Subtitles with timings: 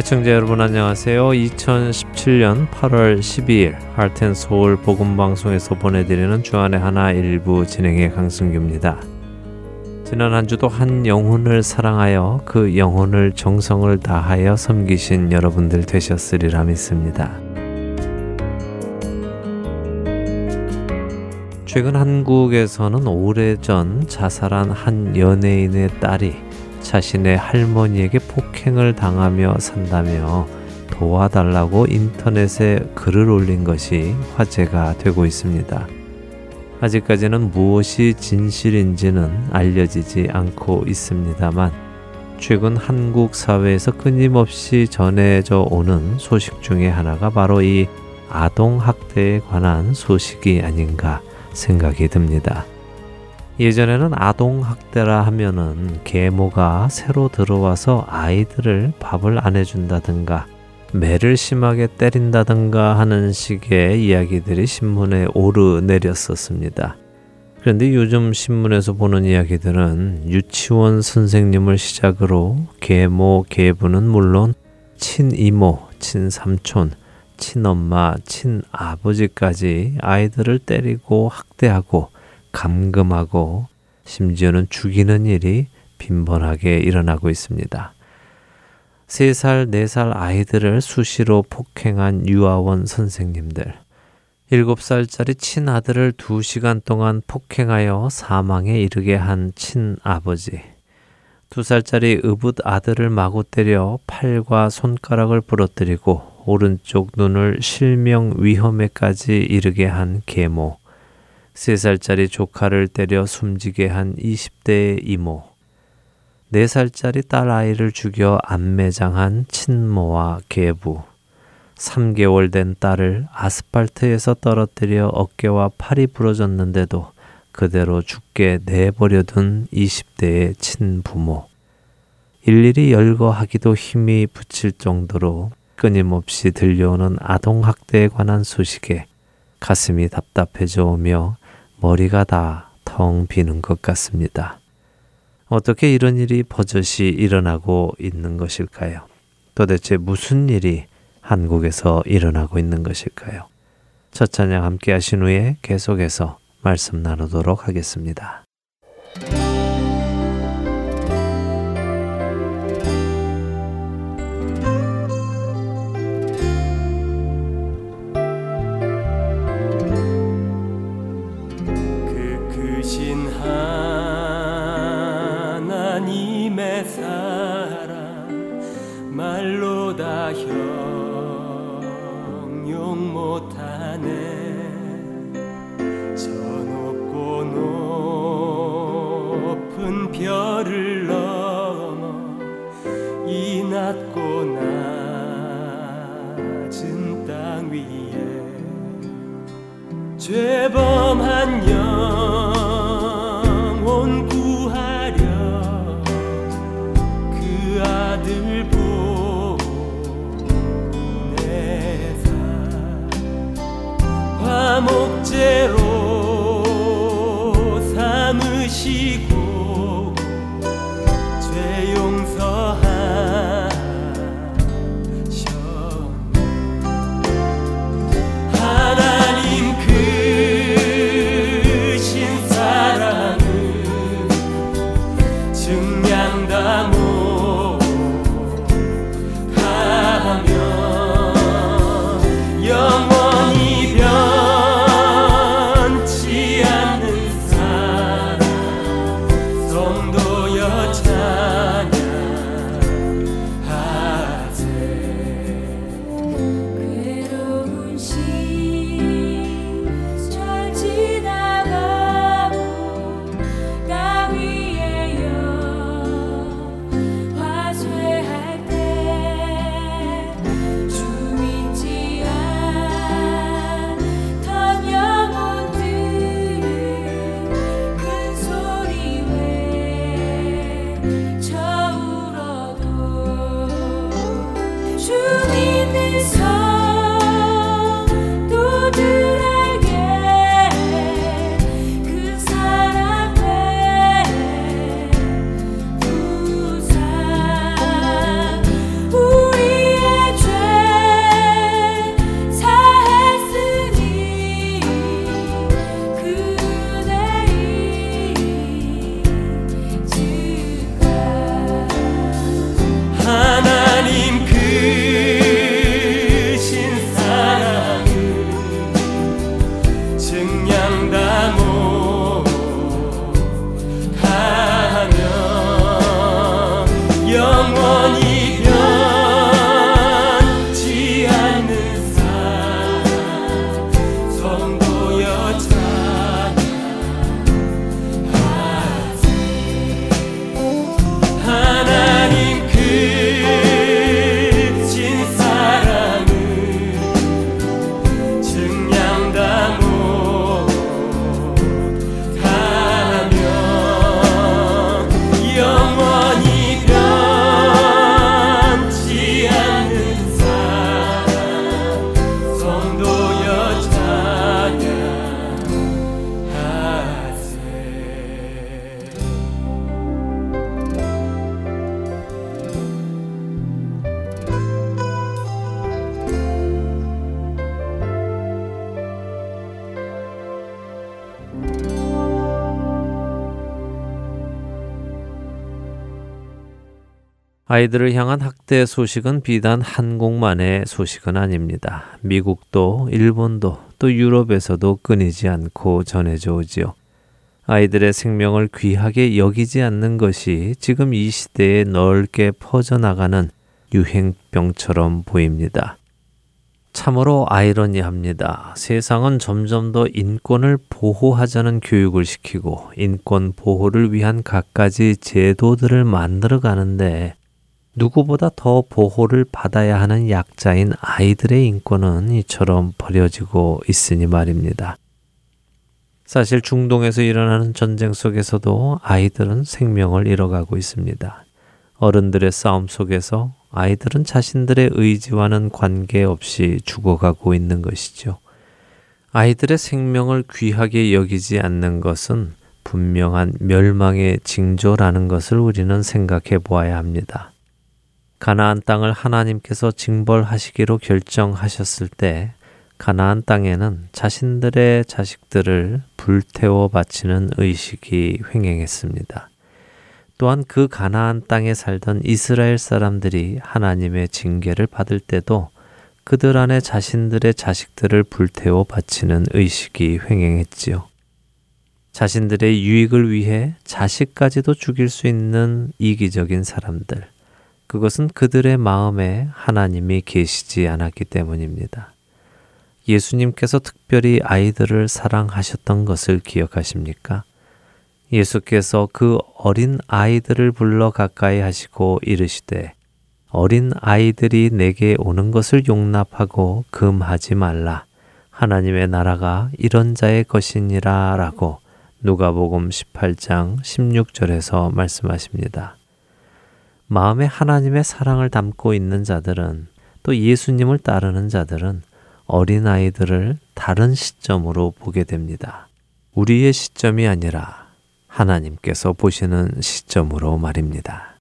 [0.00, 1.28] 애청자 여러분 안녕하세요.
[1.28, 8.98] 2017년 8월 12일 할텐 서울 복음 방송에서 보내드리는 주안의 하나 일부 진행의 강승규입니다.
[10.04, 17.38] 지난 한 주도 한 영혼을 사랑하여 그 영혼을 정성을 다하여 섬기신 여러분들 되셨으리라 믿습니다.
[21.66, 26.49] 최근 한국에서는 오래전 자살한 한 연예인의 딸이
[26.90, 30.48] 자신의 할머니에게 폭행을 당하며 산다며
[30.90, 35.86] 도와달라고 인터넷에 글을 올린 것이 화제가 되고 있습니다.
[36.80, 41.70] 아직까지는 무엇이 진실인지는 알려지지 않고 있습니다만
[42.40, 47.86] 최근 한국 사회에서 끊임없이 전해져 오는 소식 중에 하나가 바로 이
[48.30, 51.20] 아동학대에 관한 소식이 아닌가
[51.52, 52.64] 생각이 듭니다.
[53.60, 60.46] 예전에는 아동학대라 하면은 계모가 새로 들어와서 아이들을 밥을 안 해준다든가
[60.94, 66.96] 매를 심하게 때린다든가 하는 식의 이야기들이 신문에 오르내렸었습니다.
[67.60, 74.54] 그런데 요즘 신문에서 보는 이야기들은 유치원 선생님을 시작으로 계모, 계부는 물론
[74.96, 76.92] 친이모, 친삼촌,
[77.36, 82.08] 친엄마, 친아버지까지 아이들을 때리고 학대하고
[82.52, 83.66] 감금하고
[84.04, 87.94] 심지어는 죽이는 일이 빈번하게 일어나고 있습니다.
[89.06, 93.74] 3살, 4살 아이들을 수시로 폭행한 유아원 선생님들,
[94.52, 100.60] 7살짜리 친아들을 2시간 동안 폭행하여 사망에 이르게 한 친아버지,
[101.50, 110.78] 2살짜리 의붓 아들을 마구 때려 팔과 손가락을 부러뜨리고 오른쪽 눈을 실명 위험에까지 이르게 한 계모,
[111.60, 115.44] 3살짜리 조카를 때려 숨지게 한 20대의 이모,
[116.54, 121.02] 4살짜리 딸아이를 죽여 안매장한 친모와 계부,
[121.74, 127.12] 3개월 된 딸을 아스팔트에서 떨어뜨려 어깨와 팔이 부러졌는데도
[127.52, 131.46] 그대로 죽게 내버려둔 20대의 친부모.
[132.46, 139.04] 일일이 열거하기도 힘이 붙일 정도로 끊임없이 들려오는 아동학대에 관한 소식에
[139.60, 141.36] 가슴이 답답해져 오며
[141.80, 142.70] 머리가 다
[143.00, 144.60] 텅 비는 것 같습니다.
[145.46, 149.06] 어떻게 이런 일이 버젓이 일어나고 있는 것일까요?
[149.54, 150.84] 도대체 무슨 일이
[151.20, 153.48] 한국에서 일어나고 있는 것일까요?
[154.10, 158.44] 첫 찬양 함께 하신 후에 계속해서 말씀 나누도록 하겠습니다.
[200.30, 201.68] 죄범한
[203.68, 205.24] 영혼 구하려
[207.34, 208.64] 그 아들
[211.10, 212.30] 보내사
[214.40, 215.79] 화목제로
[236.60, 236.99] 우
[387.72, 392.06] 아이들을 향한 학대 소식은 비단 한국만의 소식은 아닙니다.
[392.20, 396.94] 미국도 일본도 또 유럽에서도 끊이지 않고 전해져 오지요.
[397.66, 403.48] 아이들의 생명을 귀하게 여기지 않는 것이 지금 이 시대에 넓게 퍼져나가는
[403.94, 405.96] 유행병처럼 보입니다.
[406.92, 408.74] 참으로 아이러니합니다.
[408.76, 417.34] 세상은 점점 더 인권을 보호하자는 교육을 시키고 인권 보호를 위한 갖가지 제도들을 만들어 가는데
[418.00, 424.96] 누구보다 더 보호를 받아야 하는 약자인 아이들의 인권은 이처럼 버려지고 있으니 말입니다.
[426.24, 431.44] 사실 중동에서 일어나는 전쟁 속에서도 아이들은 생명을 잃어가고 있습니다.
[431.98, 438.38] 어른들의 싸움 속에서 아이들은 자신들의 의지와는 관계없이 죽어가고 있는 것이죠.
[439.32, 442.54] 아이들의 생명을 귀하게 여기지 않는 것은
[442.84, 447.52] 분명한 멸망의 징조라는 것을 우리는 생각해 보아야 합니다.
[448.40, 452.54] 가나안 땅을 하나님께서 징벌하시기로 결정하셨을 때
[452.96, 459.50] 가나안 땅에는 자신들의 자식들을 불태워 바치는 의식이 횡행했습니다.
[460.38, 465.68] 또한 그 가나안 땅에 살던 이스라엘 사람들이 하나님의 징계를 받을 때도
[466.24, 471.06] 그들 안에 자신들의 자식들을 불태워 바치는 의식이 횡행했지요.
[472.12, 477.26] 자신들의 유익을 위해 자식까지도 죽일 수 있는 이기적인 사람들,
[477.90, 482.14] 그것은 그들의 마음에 하나님이 계시지 않았기 때문입니다.
[483.08, 487.42] 예수님께서 특별히 아이들을 사랑하셨던 것을 기억하십니까?
[488.32, 492.92] 예수께서 그 어린 아이들을 불러 가까이 하시고 이르시되
[493.50, 498.04] 어린 아이들이 내게 오는 것을 용납하고 금하지 말라.
[498.50, 501.80] 하나님의 나라가 이런 자의 것이니라 라고
[502.22, 505.96] 누가복음 18장 16절에서 말씀하십니다.
[507.12, 509.88] 마음에 하나님의 사랑을 담고 있는 자들은
[510.22, 512.02] 또 예수님을 따르는 자들은
[512.46, 515.88] 어린아이들을 다른 시점으로 보게 됩니다.
[516.34, 517.88] 우리의 시점이 아니라
[518.28, 521.36] 하나님께서 보시는 시점으로 말입니다.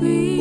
[0.00, 0.39] We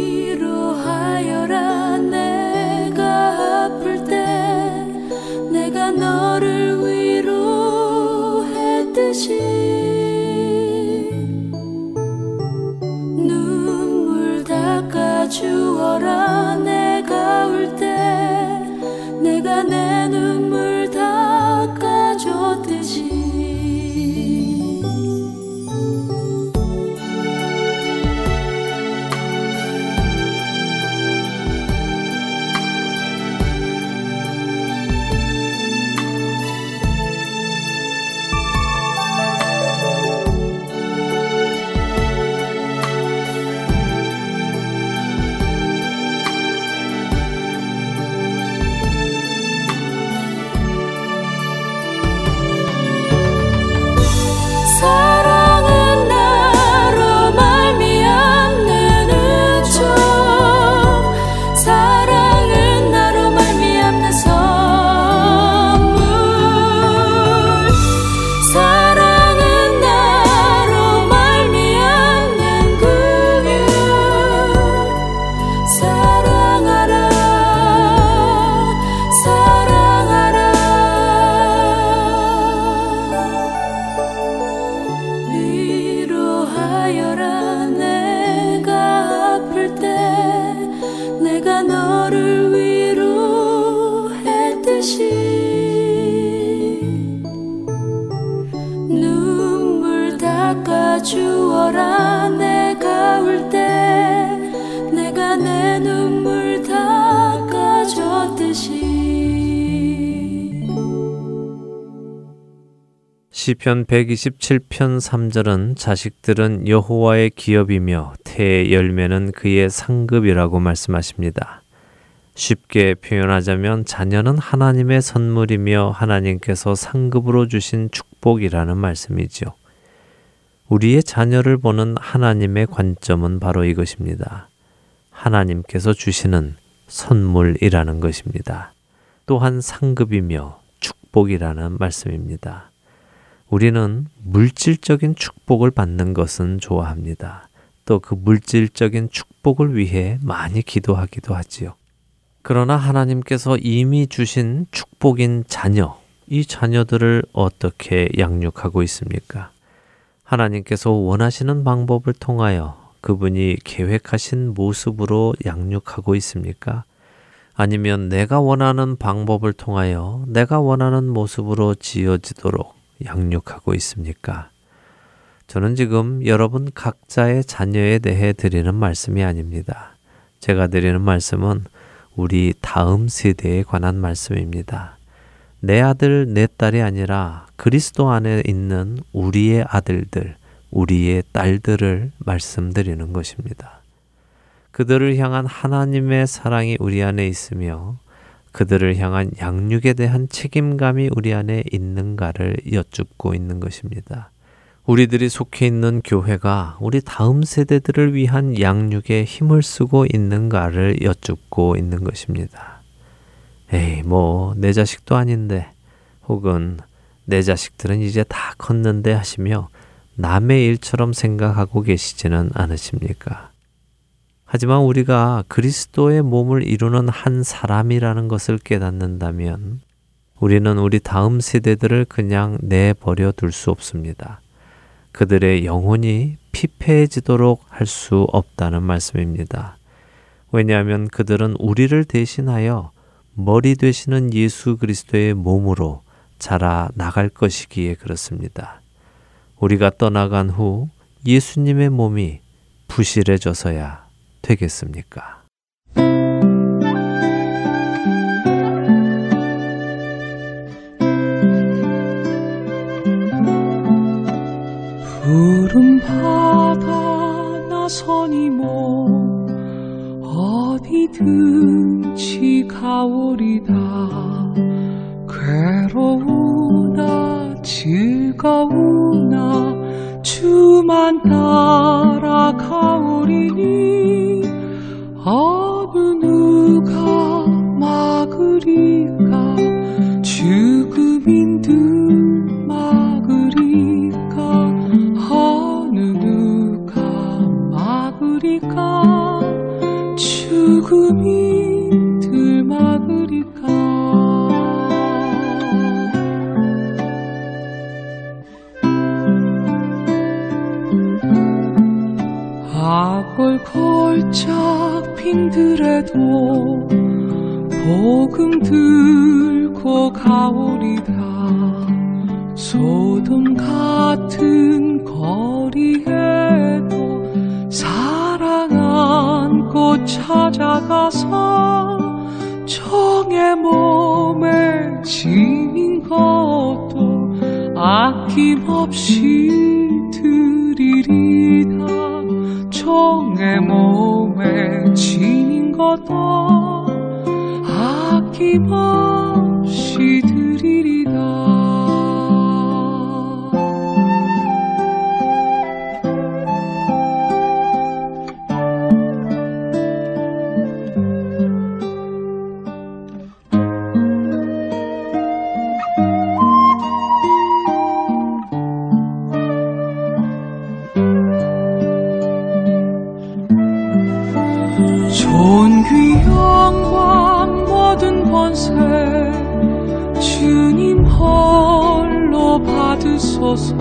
[113.50, 121.64] 시편 127편 3절은 자식들은 여호와의 기업이며 태의 열매는 그의 상급이라고 말씀하십니다.
[122.36, 129.50] 쉽게 표현하자면 자녀는 하나님의 선물이며 하나님께서 상급으로 주신 축복이라는 말씀이지요.
[130.68, 134.48] 우리의 자녀를 보는 하나님의 관점은 바로 이것입니다.
[135.10, 136.56] 하나님께서 주시는
[136.88, 138.74] 선물이라는 것입니다.
[139.26, 142.69] 또한 상급이며 축복이라는 말씀입니다.
[143.50, 147.50] 우리는 물질적인 축복을 받는 것은 좋아합니다.
[147.86, 151.74] 또 그 물질적인 축복을 위해 많이 기도하기도 하지요.
[152.44, 159.52] 그러나 하나님께서 이미 주신 축복인 자녀, 이 자녀들을 어떻게 양육하고 있습니까?
[160.24, 166.84] 하나님께서 원하시는 방법을 통하여 그분이 계획하신 모습으로 양육하고 있습니까?
[167.56, 174.50] 아니면 내가 원하는 방법을 통하여 내가 원하는 모습으로 지어지도록 양육하고 있습니까?
[175.48, 179.96] 저는 지금 여러분 각자의 자녀에 대해 드리는 말씀이 아닙니다.
[180.40, 181.66] 제가 드리는 말씀은
[182.16, 184.98] 우리 다음 세대에 관한 말씀입니다.
[185.62, 190.36] 내 아들, 내 딸이 아니라 그리스도 안에 있는 우리의 아들들,
[190.72, 193.82] 우리의 딸들을 말씀드리는 것입니다.
[194.72, 197.98] 그들을 향한 하나님의 사랑이 우리 안에 있으며
[198.52, 204.32] 그들을 향한 양육에 대한 책임감이 우리 안에 있는가를 여쭙고 있는 것입니다.
[204.86, 212.82] 우리들이 속해 있는 교회가 우리 다음 세대들을 위한 양육에 힘을 쓰고 있는가를 여쭙고 있는 것입니다.
[213.72, 215.70] 에이, 뭐, 내 자식도 아닌데,
[216.28, 216.80] 혹은
[217.26, 219.70] 내 자식들은 이제 다 컸는데 하시며
[220.16, 223.52] 남의 일처럼 생각하고 계시지는 않으십니까?
[224.52, 229.82] 하지만 우리가 그리스도의 몸을 이루는 한 사람이라는 것을 깨닫는다면
[230.40, 234.42] 우리는 우리 다음 세대들을 그냥 내버려 둘 수 없습니다.
[235.12, 239.78] 그들의 영혼이 피폐해지도록 할 수 없다는 말씀입니다.
[240.52, 242.90] 왜냐하면 그들은 우리를 대신하여
[243.36, 246.02] 머리 되시는 예수 그리스도의 몸으로
[246.40, 248.82] 자라 나갈 것이기에 그렇습니다.
[249.60, 250.90] 우리가 떠나간 후
[251.24, 252.40] 예수님의 몸이
[252.88, 254.09] 부실해져서야
[254.50, 255.44] 되겠습니까?
[265.22, 266.88] 푸른 바다
[267.70, 269.46] 나선이 뭐
[270.74, 272.18] 어디든지
[272.68, 273.74] 가오리다
[275.30, 276.98] 괴로우나
[277.62, 279.40] 즐거우나
[280.24, 284.39] 주만 따라 가오리니
[285.32, 287.46] 어느 누가
[287.78, 289.56] 막으리까
[290.24, 291.72] 죽음인들
[292.66, 294.42] 막으리까
[295.30, 297.00] 어느 누가
[297.70, 299.40] 막으리까
[300.18, 303.68] 죽음인 들 막으리까
[312.74, 316.14] 악을 걸작 핑들에도
[317.84, 321.14] 복음 들고 가오리다
[322.56, 326.90] 소돔 같은 거리에도
[327.70, 331.28] 사랑 안고 찾아가서
[332.66, 337.36] 정의 몸에 지닌 것도
[337.76, 339.52] 아낌없이
[340.14, 342.09] 드리리다
[342.90, 346.88] 정의 몸에 지닌 것도
[347.68, 349.29] 아낌없
[375.12, 378.72] 존귀 영광 모든 권세
[380.20, 383.76] 주님 홀로 받으소서.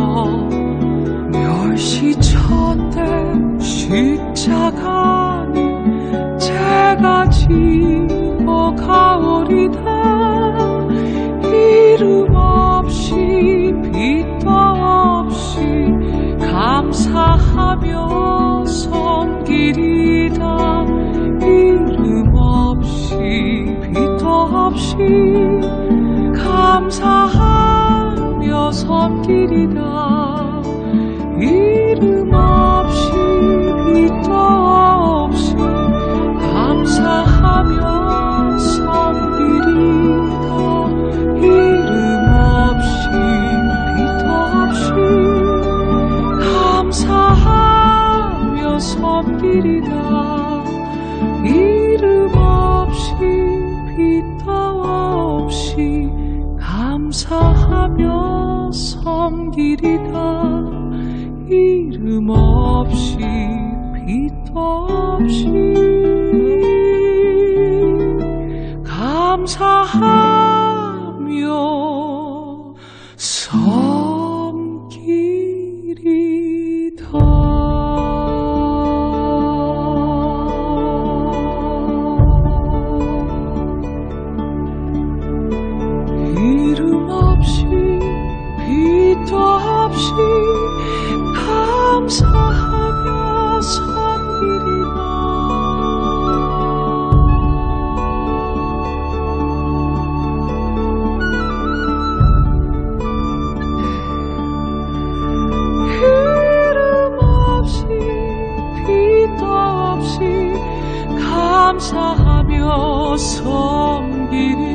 [1.30, 2.98] 멸시쳤대
[3.60, 5.54] 십자가는
[6.38, 7.27] 제가
[26.88, 27.27] 감사
[114.38, 114.67] 섬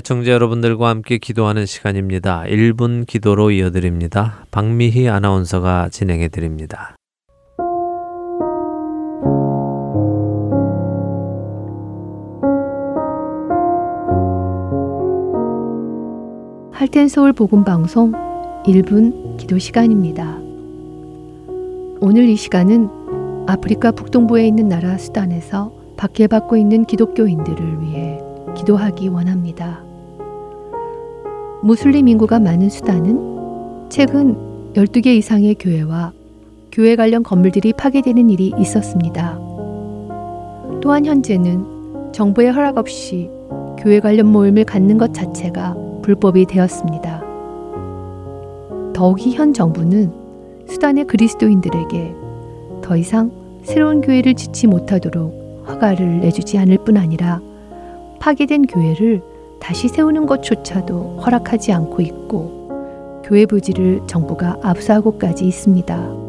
[0.00, 2.44] 애청자 여러분들과 함께 기도하는 시간입니다.
[2.46, 4.46] 1분 기도로 이어드립니다.
[4.50, 6.96] 박미희 아나운서가 진행해 드립니다.
[16.72, 18.12] 할텐 서울 복음 방송
[18.64, 20.38] 1분 기도 시간입니다.
[22.00, 22.88] 오늘 이 시간은
[23.46, 28.18] 아프리카 북동부에 있는 나라 수단에서 박해받고 있는 기독교인들을 위해
[28.56, 29.89] 기도하기 원합니다.
[31.62, 34.34] 무슬림 인구가 많은 수단은 최근
[34.74, 36.12] 12개 이상의 교회와
[36.72, 39.38] 교회 관련 건물들이 파괴되는 일이 있었습니다.
[40.80, 43.28] 또한 현재는 정부의 허락 없이
[43.78, 47.22] 교회 관련 모임을 갖는 것 자체가 불법이 되었습니다.
[48.94, 50.12] 더욱이 현 정부는
[50.66, 52.14] 수단의 그리스도인들에게
[52.82, 53.30] 더 이상
[53.64, 57.40] 새로운 교회를 짓지 못하도록 허가를 내주지 않을 뿐 아니라
[58.18, 59.20] 파괴된 교회를
[59.60, 66.20] 다시 세우는 것조차도 허락하지 않고 있고 교회 부지를 정부가 압수하고까지 있습니다.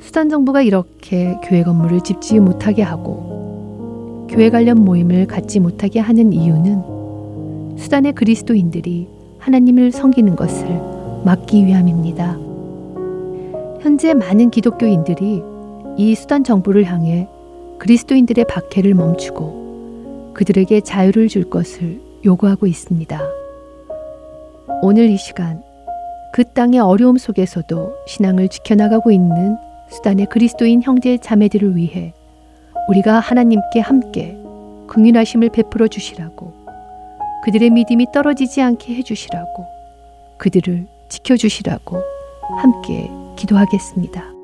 [0.00, 7.76] 수단 정부가 이렇게 교회 건물을 짓지 못하게 하고 교회 관련 모임을 갖지 못하게 하는 이유는
[7.76, 10.66] 수단의 그리스도인들이 하나님을 섬기는 것을
[11.24, 12.38] 막기 위함입니다.
[13.80, 15.42] 현재 많은 기독교인들이
[15.96, 17.28] 이 수단 정부를 향해
[17.78, 19.57] 그리스도인들의 박해를 멈추고
[20.38, 23.20] 그들에게 자유를 줄 것을 요구하고 있습니다.
[24.82, 25.64] 오늘 이 시간
[26.32, 29.56] 그 땅의 어려움 속에서도 신앙을 지켜나가고 있는
[29.88, 32.12] 수단의 그리스도인 형제 자매들을 위해
[32.88, 34.38] 우리가 하나님께 함께
[34.86, 36.52] 긍휼하심을 베풀어 주시라고
[37.44, 39.66] 그들의 믿음이 떨어지지 않게 해 주시라고
[40.36, 42.00] 그들을 지켜 주시라고
[42.58, 44.37] 함께 기도하겠습니다.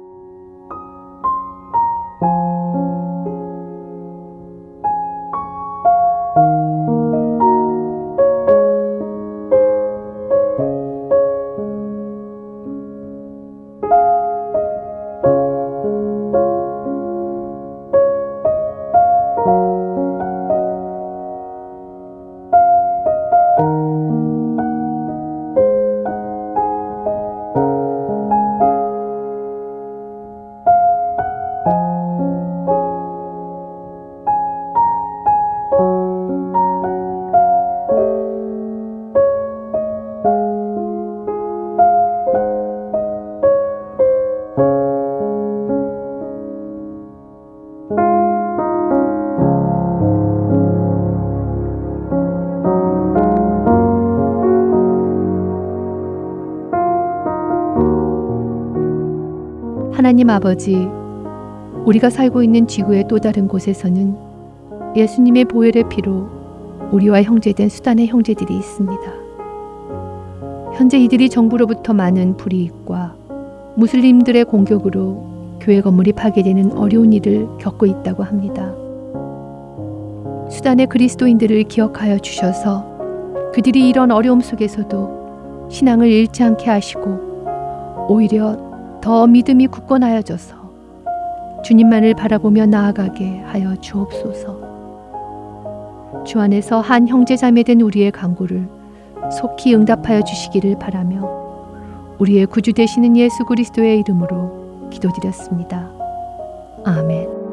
[60.24, 60.88] 하나님 아버지,
[61.84, 64.16] 우리가 살고 있는 지구의 또 다른 곳에서는
[64.96, 66.26] 예수님의 보혈의 피로
[66.92, 69.02] 우리와 형제된 수단의 형제들이 있습니다.
[70.78, 73.16] 현재 이들이 정부로부터 많은 불이익과
[73.76, 78.74] 무슬림들의 공격으로 교회 건물이 파괴되는 어려운 일을 겪고 있다고 합니다.
[80.50, 82.82] 수단의 그리스도인들을 기억하여 주셔서
[83.52, 88.63] 그들이 이런 어려움 속에서도 신앙을 잃지 않게 하시고 오히려
[89.04, 94.64] 더 믿음이 굳건하여져서 주님만을 바라보며 나아가게 하여 주옵소서.
[96.24, 98.66] 주 안에서 한 형제 자매 된 우리의 간구를
[99.30, 105.90] 속히 응답하여 주시기를 바라며 우리의 구주 되시는 예수 그리스도의 이름으로 기도드렸습니다.
[106.86, 107.43] 아멘.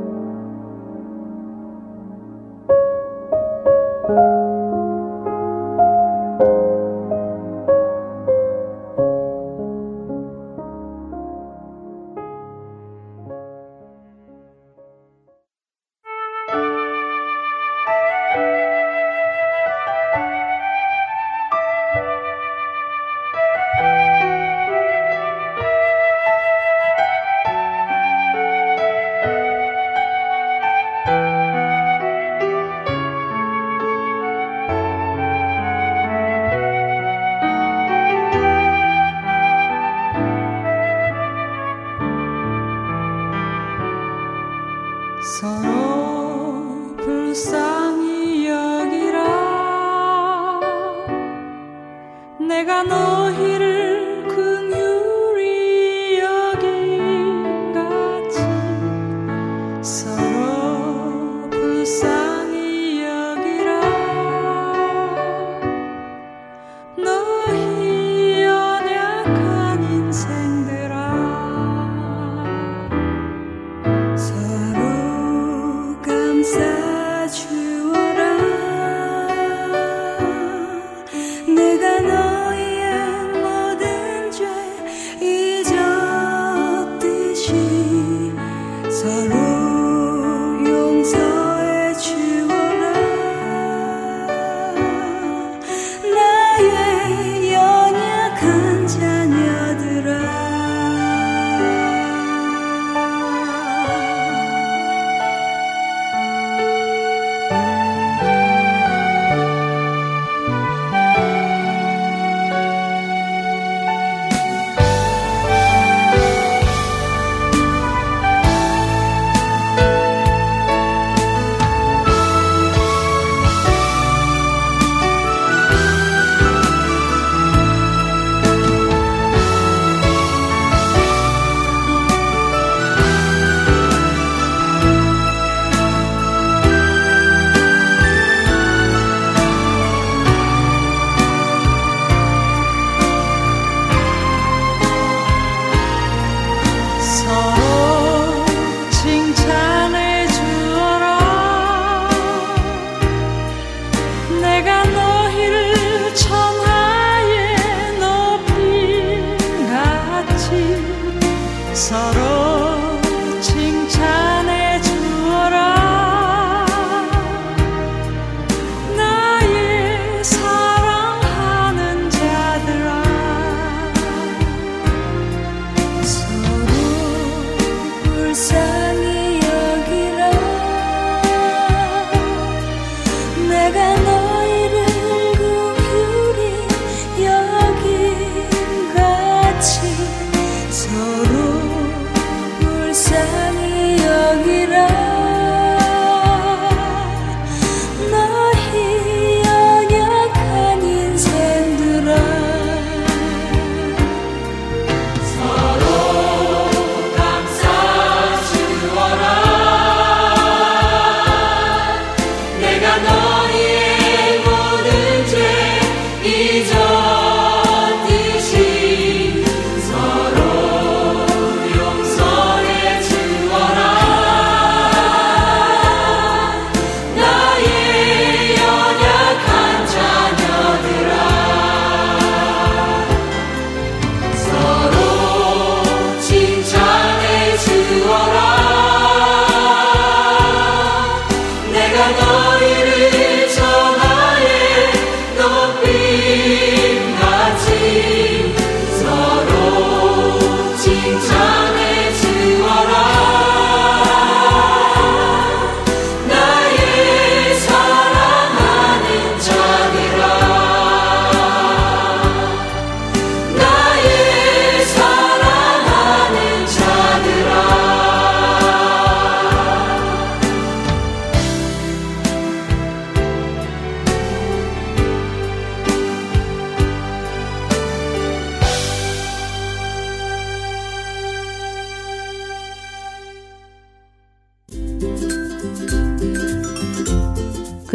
[248.02, 248.51] see.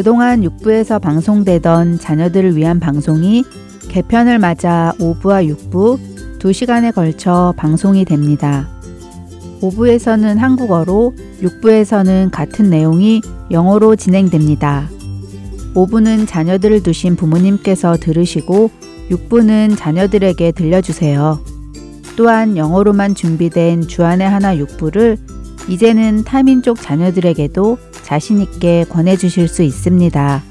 [0.07, 3.42] 그동안 6부에서 방송되던 자녀들을 위한 방송이
[3.88, 5.99] 개편을 맞아 5부와 6부
[6.38, 8.69] 2시간에 걸쳐 방송이 됩니다.
[9.61, 14.88] 5부에서는 한국어로, 6부에서는 같은 내용이 영어로 진행됩니다.
[15.75, 18.71] 5부는 자녀들을 두신 부모님께서 들으시고
[19.11, 21.40] 6부는 자녀들에게 들려주세요.
[22.16, 25.19] 또한 영어로만 준비된 주안의 하나 6부를
[25.69, 30.42] 이제는 타민족 자녀들에게도 자신있게 권해주실 수 있습니다.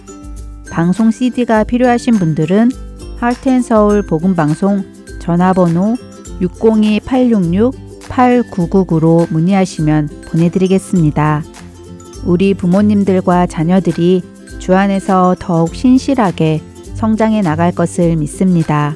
[0.69, 2.69] 방송 CD가 필요하신 분들은
[3.17, 4.83] 하트앤서울 복음방송
[5.19, 5.95] 전화번호
[6.41, 11.43] 602-866-8999로 문의하시면 보내드리겠습니다.
[12.25, 14.21] 우리 부모님들과 자녀들이
[14.59, 16.61] 주 안에서 더욱 신실하게
[16.95, 18.95] 성장해 나갈 것을 믿습니다.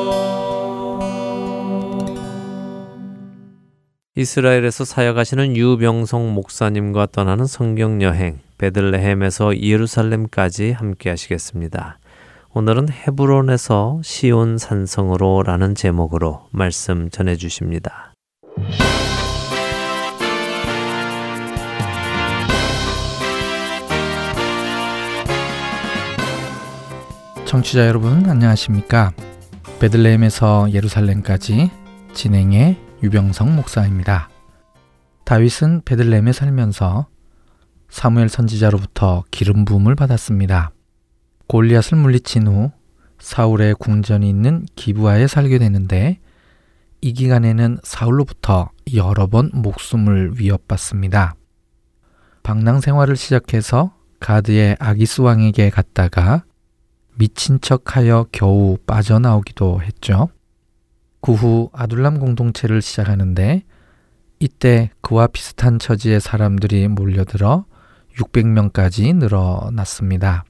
[4.21, 11.97] 이스라엘에서 사역하시는 유병성 목사님과 떠나는 성경 여행 베들레헴에서 예루살렘까지 함께 하시겠습니다.
[12.53, 18.13] 오늘은 헤브론에서 시온 산성으로라는 제목으로 말씀 전해 주십니다.
[27.45, 29.11] 청취자 여러분 안녕하십니까?
[29.79, 31.71] 베들레헴에서 예루살렘까지
[32.13, 34.29] 진행해 유병성 목사입니다.
[35.25, 37.07] 다윗은 베들레헴에 살면서
[37.89, 40.71] 사무엘 선지자로부터 기름 부음을 받았습니다.
[41.47, 42.71] 골리앗을 물리친 후
[43.19, 46.19] 사울의 궁전이 있는 기부하에 살게 되는데
[47.01, 51.35] 이 기간에는 사울로부터 여러 번 목숨을 위협받습니다.
[52.43, 56.43] 방랑 생활을 시작해서 가드의 아기스 왕에게 갔다가
[57.17, 60.29] 미친 척하여 겨우 빠져나오기도 했죠.
[61.21, 63.63] 그 후 아둘람 공동체를 시작하는데
[64.39, 67.65] 이때 그와 비슷한 처지의 사람들이 몰려들어
[68.17, 70.43] 600명까지 늘어났습니다.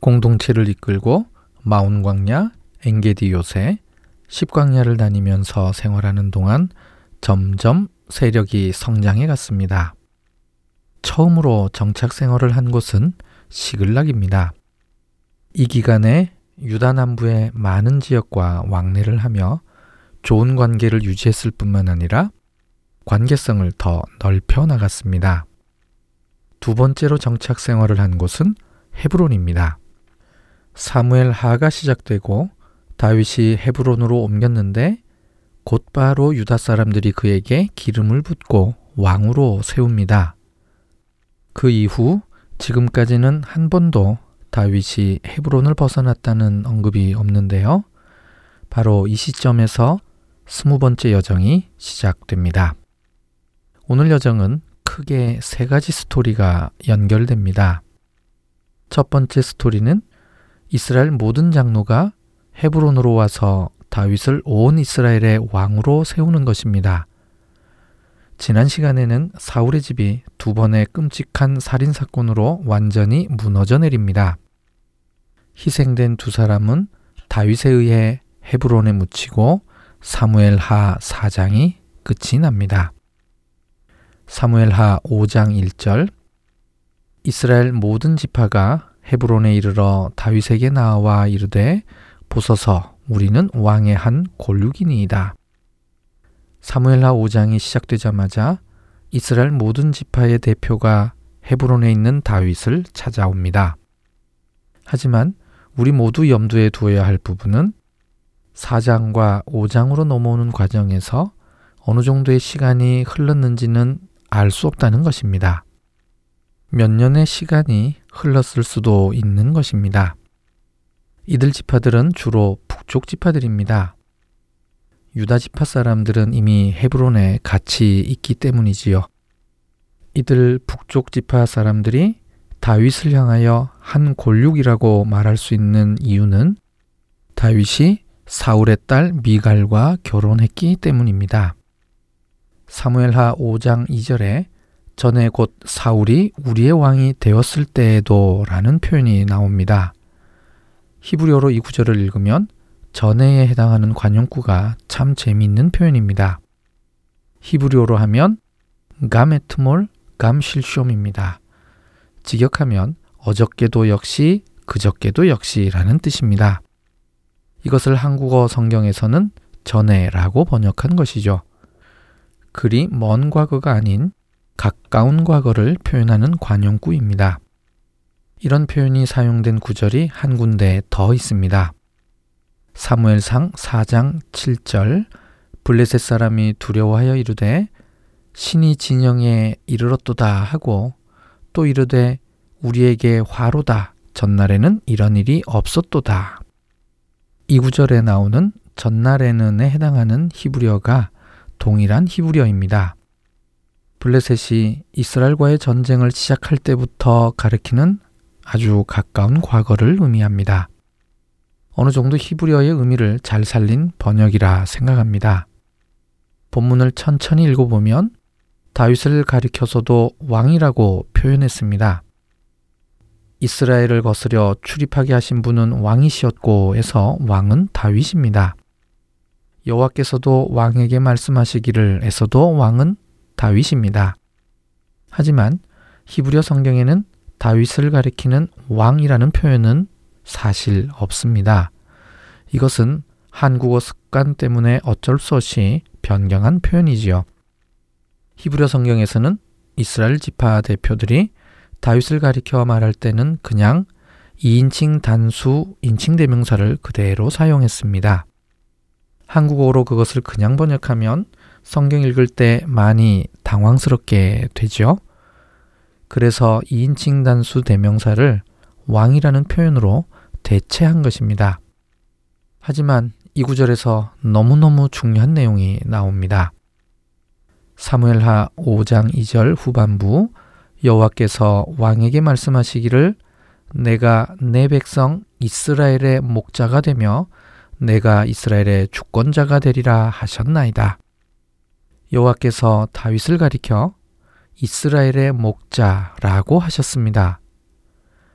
[0.00, 1.26] 공동체를 이끌고
[1.62, 2.50] 마운 광야,
[2.84, 3.78] 엥게디 요새,
[4.28, 6.68] 십광야를 다니면서 생활하는 동안
[7.20, 9.94] 점점 세력이 성장해 갔습니다.
[11.00, 13.14] 처음으로 정착 생활을 한 곳은
[13.48, 14.52] 시글락입니다.
[15.54, 16.32] 이 기간에
[16.62, 19.60] 유다 남부의 많은 지역과 왕래를 하며
[20.22, 22.30] 좋은 관계를 유지했을 뿐만 아니라
[23.04, 25.44] 관계성을 더 넓혀 나갔습니다.
[26.60, 28.54] 두 번째로 정착 생활을 한 곳은
[28.96, 29.78] 헤브론입니다.
[30.74, 32.50] 사무엘 하가 시작되고
[32.96, 35.02] 다윗이 헤브론으로 옮겼는데
[35.64, 40.36] 곧바로 유다 사람들이 그에게 기름을 붓고 왕으로 세웁니다.
[41.52, 42.20] 그 이후
[42.58, 44.18] 지금까지는 한 번도
[44.52, 47.84] 다윗이 헤브론을 벗어났다는 언급이 없는데요.
[48.68, 49.98] 바로 이 시점에서
[50.46, 52.74] 스무 번째 여정이 시작됩니다.
[53.88, 57.80] 오늘 여정은 크게 세 가지 스토리가 연결됩니다.
[58.90, 60.02] 첫 번째 스토리는
[60.68, 62.12] 이스라엘 모든 장로가
[62.62, 67.06] 헤브론으로 와서 다윗을 온 이스라엘의 왕으로 세우는 것입니다.
[68.36, 74.36] 지난 시간에는 사울의 집이 두 번의 끔찍한 살인 사건으로 완전히 무너져 내립니다.
[75.56, 76.88] 희생된 두 사람은
[77.28, 79.62] 다윗에 의해 헤브론에 묻히고
[80.00, 82.92] 사무엘 하 4장이 끝이 납니다.
[84.26, 86.08] 사무엘 하 5장 1절
[87.24, 91.82] 이스라엘 모든 지파가 헤브론에 이르러 다윗에게 나와 이르되
[92.28, 95.34] 보소서 우리는 왕의 한 골육이니이다.
[96.60, 98.60] 사무엘하 5장이 시작되자마자
[99.10, 101.12] 이스라엘 모든 지파의 대표가
[101.44, 103.76] 헤브론에 있는 다윗을 찾아옵니다.
[104.84, 105.34] 하지만
[105.76, 107.72] 우리 모두 염두에 두어야 할 부분은
[108.54, 111.32] 4장과 5장으로 넘어오는 과정에서
[111.80, 113.98] 어느 정도의 시간이 흘렀는지는
[114.30, 115.64] 알 수 없다는 것입니다.
[116.68, 120.14] 몇 년의 시간이 흘렀을 수도 있는 것입니다.
[121.26, 123.96] 이들 지파들은 주로 북쪽 지파들입니다.
[125.16, 129.02] 유다 지파 사람들은 이미 헤브론에 같이 있기 때문이지요.
[130.14, 132.20] 이들 북쪽 지파 사람들이
[132.60, 136.56] 다윗을 향하여 한 골육이라고 말할 수 있는 이유는
[137.34, 141.56] 다윗이 사울의 딸 미갈과 결혼했기 때문입니다.
[142.68, 144.46] 사무엘하 5장 2절에
[144.94, 149.92] 전에 곧 사울이 우리의 왕이 되었을 때에도 라는 표현이 나옵니다.
[151.00, 152.46] 히브리어로 이 구절을 읽으면
[152.92, 156.38] 전에에 해당하는 관용구가 참 재미있는 표현입니다.
[157.40, 158.38] 히브리어로 하면
[159.10, 161.38] 감에트몰 감실숑입니다.
[162.22, 166.60] 직역하면 어저께도 역시 그저께도 역시라는 뜻입니다.
[167.64, 169.30] 이것을 한국어 성경에서는
[169.64, 171.42] 전에라고 번역한 것이죠.
[172.50, 174.12] 그리 먼 과거가 아닌
[174.56, 177.38] 가까운 과거를 표현하는 관용구입니다.
[178.40, 181.72] 이런 표현이 사용된 구절이 한 군데 더 있습니다.
[182.74, 185.06] 사무엘상 4장 7절
[185.64, 187.68] 블레셋 사람이 두려워하여 이르되
[188.34, 190.94] 신이 진영에 이르렀도다 하고
[191.52, 192.18] 또 이르되
[192.62, 196.40] 우리에게 화로다 전날에는 이런 일이 없었도다.
[197.48, 201.10] 이 구절에 나오는 전날에는에 해당하는 히브리어가
[201.58, 202.96] 동일한 히브리어입니다.
[203.98, 208.00] 블레셋이 이스라엘과의 전쟁을 시작할 때부터 가리키는
[208.44, 210.68] 아주 가까운 과거를 의미합니다.
[211.74, 215.46] 어느 정도 히브리어의 의미를 잘 살린 번역이라 생각합니다.
[216.50, 218.10] 본문을 천천히 읽어보면
[218.74, 222.02] 다윗을 가리켜서도 왕이라고 표현했습니다.
[223.42, 228.54] 이스라엘을 거스려 출입하게 하신 분은 왕이시었고 해서 왕은 다윗입니다.
[229.66, 232.94] 여호와께서도 왕에게 말씀하시기를 에서도 왕은
[233.34, 234.14] 다윗입니다.
[235.10, 235.58] 하지만
[236.06, 237.02] 히브리어 성경에는
[237.38, 239.88] 다윗을 가리키는 왕이라는 표현은
[240.22, 241.72] 사실 없습니다.
[242.52, 247.24] 이것은 한국어 습관 때문에 어쩔 수 없이 변경한 표현이지요.
[248.36, 249.38] 히브리어 성경에서는
[249.74, 251.30] 이스라엘 지파 대표들이
[251.82, 253.84] 다윗을 가리켜 말할 때는 그냥
[254.38, 258.24] 2인칭 단수 인칭 대명사를 그대로 사용했습니다.
[259.26, 261.26] 한국어로 그것을 그냥 번역하면
[261.64, 264.98] 성경 읽을 때 많이 당황스럽게 되죠.
[266.06, 268.42] 그래서 2인칭 단수 대명사를
[268.86, 270.04] 왕이라는 표현으로
[270.44, 271.58] 대체한 것입니다.
[272.60, 276.52] 하지만 이 구절에서 너무너무 중요한 내용이 나옵니다.
[277.76, 280.30] 사무엘하 5장 2절 후반부
[280.84, 283.14] 여호와께서 왕에게 말씀하시기를
[283.74, 287.26] 내가 내 백성 이스라엘의 목자가 되며
[287.78, 290.98] 내가 이스라엘의 주권자가 되리라 하셨나이다.
[292.12, 293.94] 여호와께서 다윗을 가리켜
[294.60, 297.40] 이스라엘의 목자라고 하셨습니다.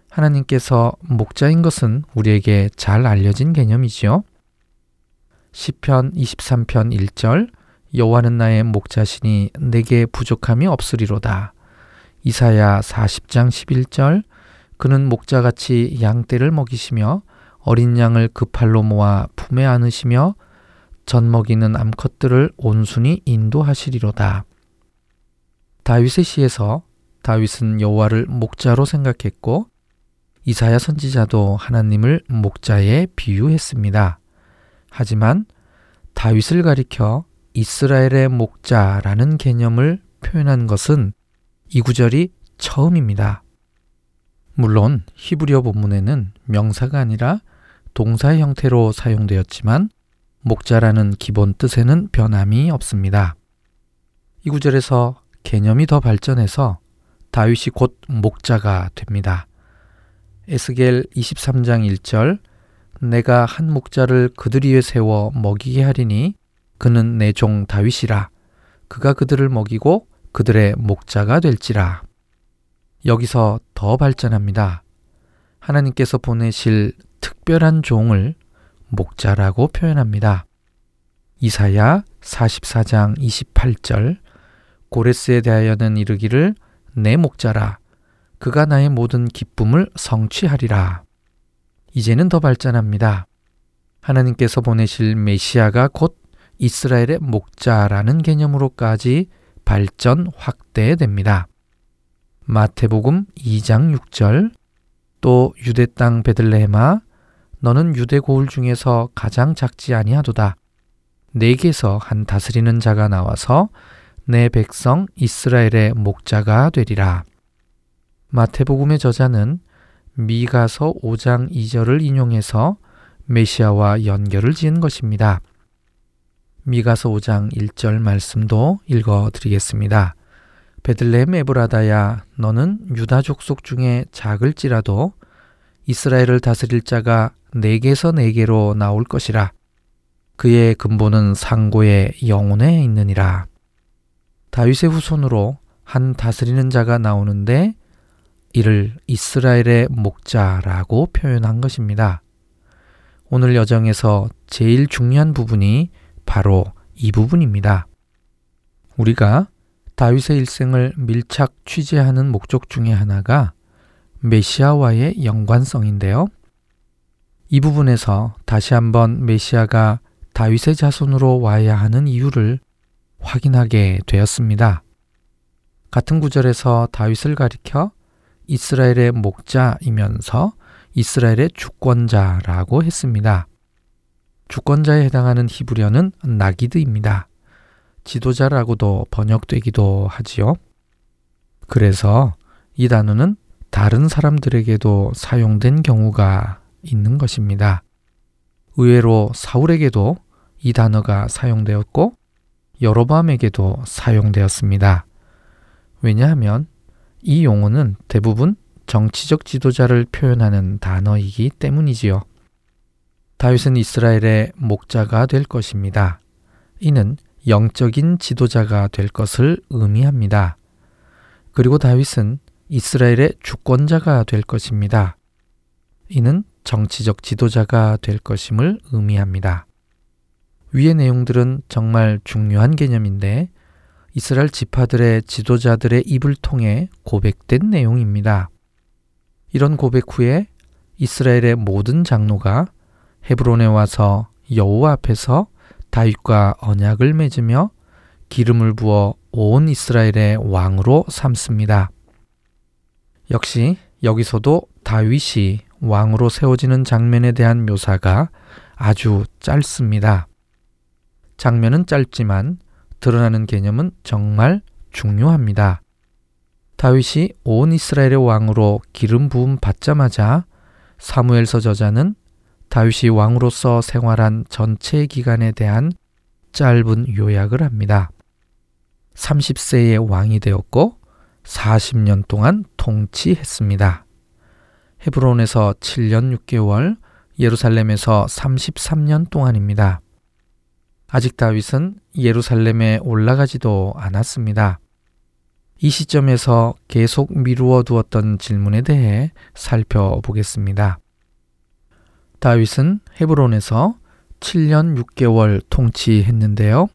[0.09, 4.23] 하나님께서 목자인 것은 우리에게 잘 알려진 개념이지요.
[5.51, 7.49] 시편 23편 1절
[7.93, 11.53] 여호와는 나의 목자시니 내게 부족함이 없으리로다.
[12.27, 14.21] 이사야 40장 11절
[14.75, 17.21] 그는 목자같이 양떼를 먹이시며
[17.59, 20.35] 어린 양을 그 팔로 모아 품에 안으시며
[21.05, 24.43] 젖 먹이는 암컷들을 온순히 인도하시리로다.
[25.85, 26.83] 다윗의 시에서
[27.21, 29.67] 다윗은 여호와를 목자로 생각했고
[30.43, 34.19] 이사야 선지자도 하나님을 목자에 비유했습니다.
[34.89, 35.45] 하지만
[36.13, 37.23] 다윗을 가리켜
[37.53, 41.13] 이스라엘의 목자라는 개념을 표현한 것은
[41.69, 43.43] 이 구절이 처음입니다.
[44.53, 47.41] 물론 히브리어 본문에는 명사가 아니라
[47.93, 49.89] 동사의 형태로 사용되었지만
[50.41, 53.35] 목자라는 기본 뜻에는 변함이 없습니다.
[54.45, 56.79] 이 구절에서 개념이 더 발전해서
[57.31, 59.47] 다윗이 곧 목자가 됩니다.
[60.47, 62.39] 에스겔 23장 1절
[63.01, 66.35] 내가 한 목자를 그들 위에 세워 먹이게 하리니
[66.77, 68.29] 그는 내 종 다윗이라
[68.87, 70.07] 그가 그들을 먹이고
[70.37, 72.03] 그들의 목자가 될지라.
[73.07, 74.83] 여기서 더 발전합니다.
[75.57, 78.35] 하나님께서 보내실 특별한 종을
[78.89, 80.45] 목자라고 표현합니다.
[81.39, 84.19] 이사야 44장 28절
[84.89, 86.53] 고레스에 대하여는 이르기를
[86.93, 87.79] 내 목자라
[88.37, 91.01] 그가 나의 모든 기쁨을 성취하리라.
[91.95, 93.25] 이제는 더 발전합니다.
[94.01, 96.15] 하나님께서 보내실 메시아가 곧
[96.59, 99.29] 이스라엘의 목자라는 개념으로까지
[99.67, 101.45] 발전 확대됩니다.
[102.45, 104.53] 마태복음 2장 6절
[105.19, 107.01] 또 유대 땅 베들레헴아
[107.59, 110.55] 너는 유대 고을 중에서 가장 작지 아니하도다.
[111.33, 113.67] 내게서 한 다스리는 자가 나와서
[114.23, 117.25] 내 백성 이스라엘의 목자가 되리라.
[118.29, 119.59] 마태복음의 저자는
[120.13, 122.77] 미가서 5장 2절을 인용해서
[123.25, 125.41] 메시아와 연결을 지은 것입니다.
[126.67, 130.15] 미가서 5장 1절 말씀도 읽어 드리겠습니다.
[130.83, 135.13] 베들레헴 에브라다야 너는 유다 족속 중에 작을지라도
[135.85, 139.53] 이스라엘을 다스릴 자가 네개서 네개로 나올 것이라
[140.35, 143.45] 그의 근본은 상고의 영혼에 있느니라.
[144.51, 147.75] 다윗의 후손으로 한 다스리는 자가 나오는데
[148.51, 152.21] 이를 이스라엘의 목자라고 표현한 것입니다.
[153.29, 155.91] 오늘 여정에서 제일 중요한 부분이
[156.27, 157.87] 바로 이 부분입니다.
[158.97, 159.47] 우리가
[159.95, 163.53] 다윗의 일생을 밀착 취재하는 목적 중의 하나가
[164.19, 166.27] 메시아와의 연관성인데요.
[167.49, 169.99] 이 부분에서 다시 한번 메시아가
[170.33, 172.59] 다윗의 자손으로 와야 하는 이유를
[173.19, 174.83] 확인하게 되었습니다.
[175.89, 177.91] 같은 구절에서 다윗을 가리켜
[178.45, 180.53] 이스라엘의 목자이면서
[180.93, 183.47] 이스라엘의 주권자라고 했습니다.
[184.47, 187.27] 주권자에 해당하는 히브리어는 나기드입니다.
[188.03, 190.55] 지도자라고도 번역되기도 하지요.
[191.67, 192.33] 그래서
[192.75, 193.35] 이 단어는
[193.69, 197.83] 다른 사람들에게도 사용된 경우가 있는 것입니다.
[198.77, 200.15] 의외로 사울에게도
[200.63, 202.13] 이 단어가 사용되었고
[202.81, 205.05] 여로밤에게도 사용되었습니다.
[206.01, 206.67] 왜냐하면
[207.21, 212.21] 이 용어는 대부분 정치적 지도자를 표현하는 단어이기 때문이지요.
[213.37, 216.19] 다윗은 이스라엘의 목자가 될 것입니다.
[216.79, 220.57] 이는 영적인 지도자가 될 것을 의미합니다.
[221.51, 225.17] 그리고 다윗은 이스라엘의 주권자가 될 것입니다.
[226.09, 229.67] 이는 정치적 지도자가 될 것임을 의미합니다.
[230.71, 233.49] 위의 내용들은 정말 중요한 개념인데
[234.15, 238.49] 이스라엘 지파들의 지도자들의 입을 통해 고백된 내용입니다.
[239.53, 240.47] 이런 고백 후에
[240.97, 242.67] 이스라엘의 모든 장로가
[243.29, 245.47] 헤브론에 와서 여호와 앞에서
[245.89, 247.71] 다윗과 언약을 맺으며
[248.29, 251.89] 기름을 부어 온 이스라엘의 왕으로 삼습니다.
[253.31, 258.29] 역시 여기서도 다윗이 왕으로 세워지는 장면에 대한 묘사가
[258.75, 260.27] 아주 짧습니다.
[261.35, 262.59] 장면은 짧지만
[262.99, 264.61] 드러나는 개념은 정말
[264.91, 265.81] 중요합니다.
[266.77, 270.45] 다윗이 온 이스라엘의 왕으로 기름 부음 받자마자
[270.99, 272.15] 사무엘서 저자는
[272.77, 275.91] 다윗이 왕으로서 생활한 전체 기간에 대한
[276.51, 278.11] 짧은 요약을 합니다.
[279.15, 280.99] 30세의 왕이 되었고
[281.41, 284.05] 40년 동안 통치했습니다.
[285.07, 286.97] 헤브론에서 7년 6개월,
[287.39, 290.01] 예루살렘에서 33년 동안입니다.
[291.07, 294.79] 아직 다윗은 예루살렘에 올라가지도 않았습니다.
[295.79, 300.99] 이 시점에서 계속 미루어 두었던 질문에 대해 살펴보겠습니다.
[302.39, 303.95] 다윗은 헤브론에서
[304.39, 306.87] 7년 6개월 통치했는데요.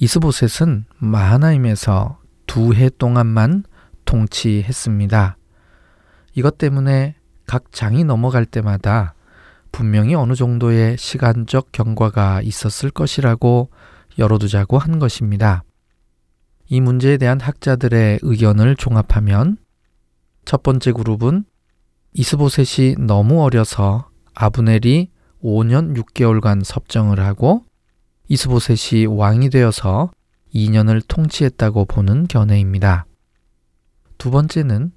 [0.00, 3.64] 이스보셋은 마하나임에서 두 해 동안만
[4.04, 5.36] 통치했습니다.
[6.34, 9.14] 이것 때문에 각 장이 넘어갈 때마다
[9.70, 13.70] 분명히 어느 정도의 시간적 경과가 있었을 것이라고
[14.18, 15.62] 열어두자고 한 것입니다.
[16.68, 19.58] 이 문제에 대한 학자들의 의견을 종합하면
[20.44, 21.44] 첫 번째 그룹은
[22.14, 24.07] 이스보셋이 너무 어려서
[24.40, 25.10] 아브넬이
[25.42, 27.64] 5년 6개월간 섭정을 하고
[28.28, 30.12] 이스보셋이 왕이 되어서
[30.54, 33.06] 2년을 통치했다고 보는 견해입니다.
[34.16, 34.92] 두 번째는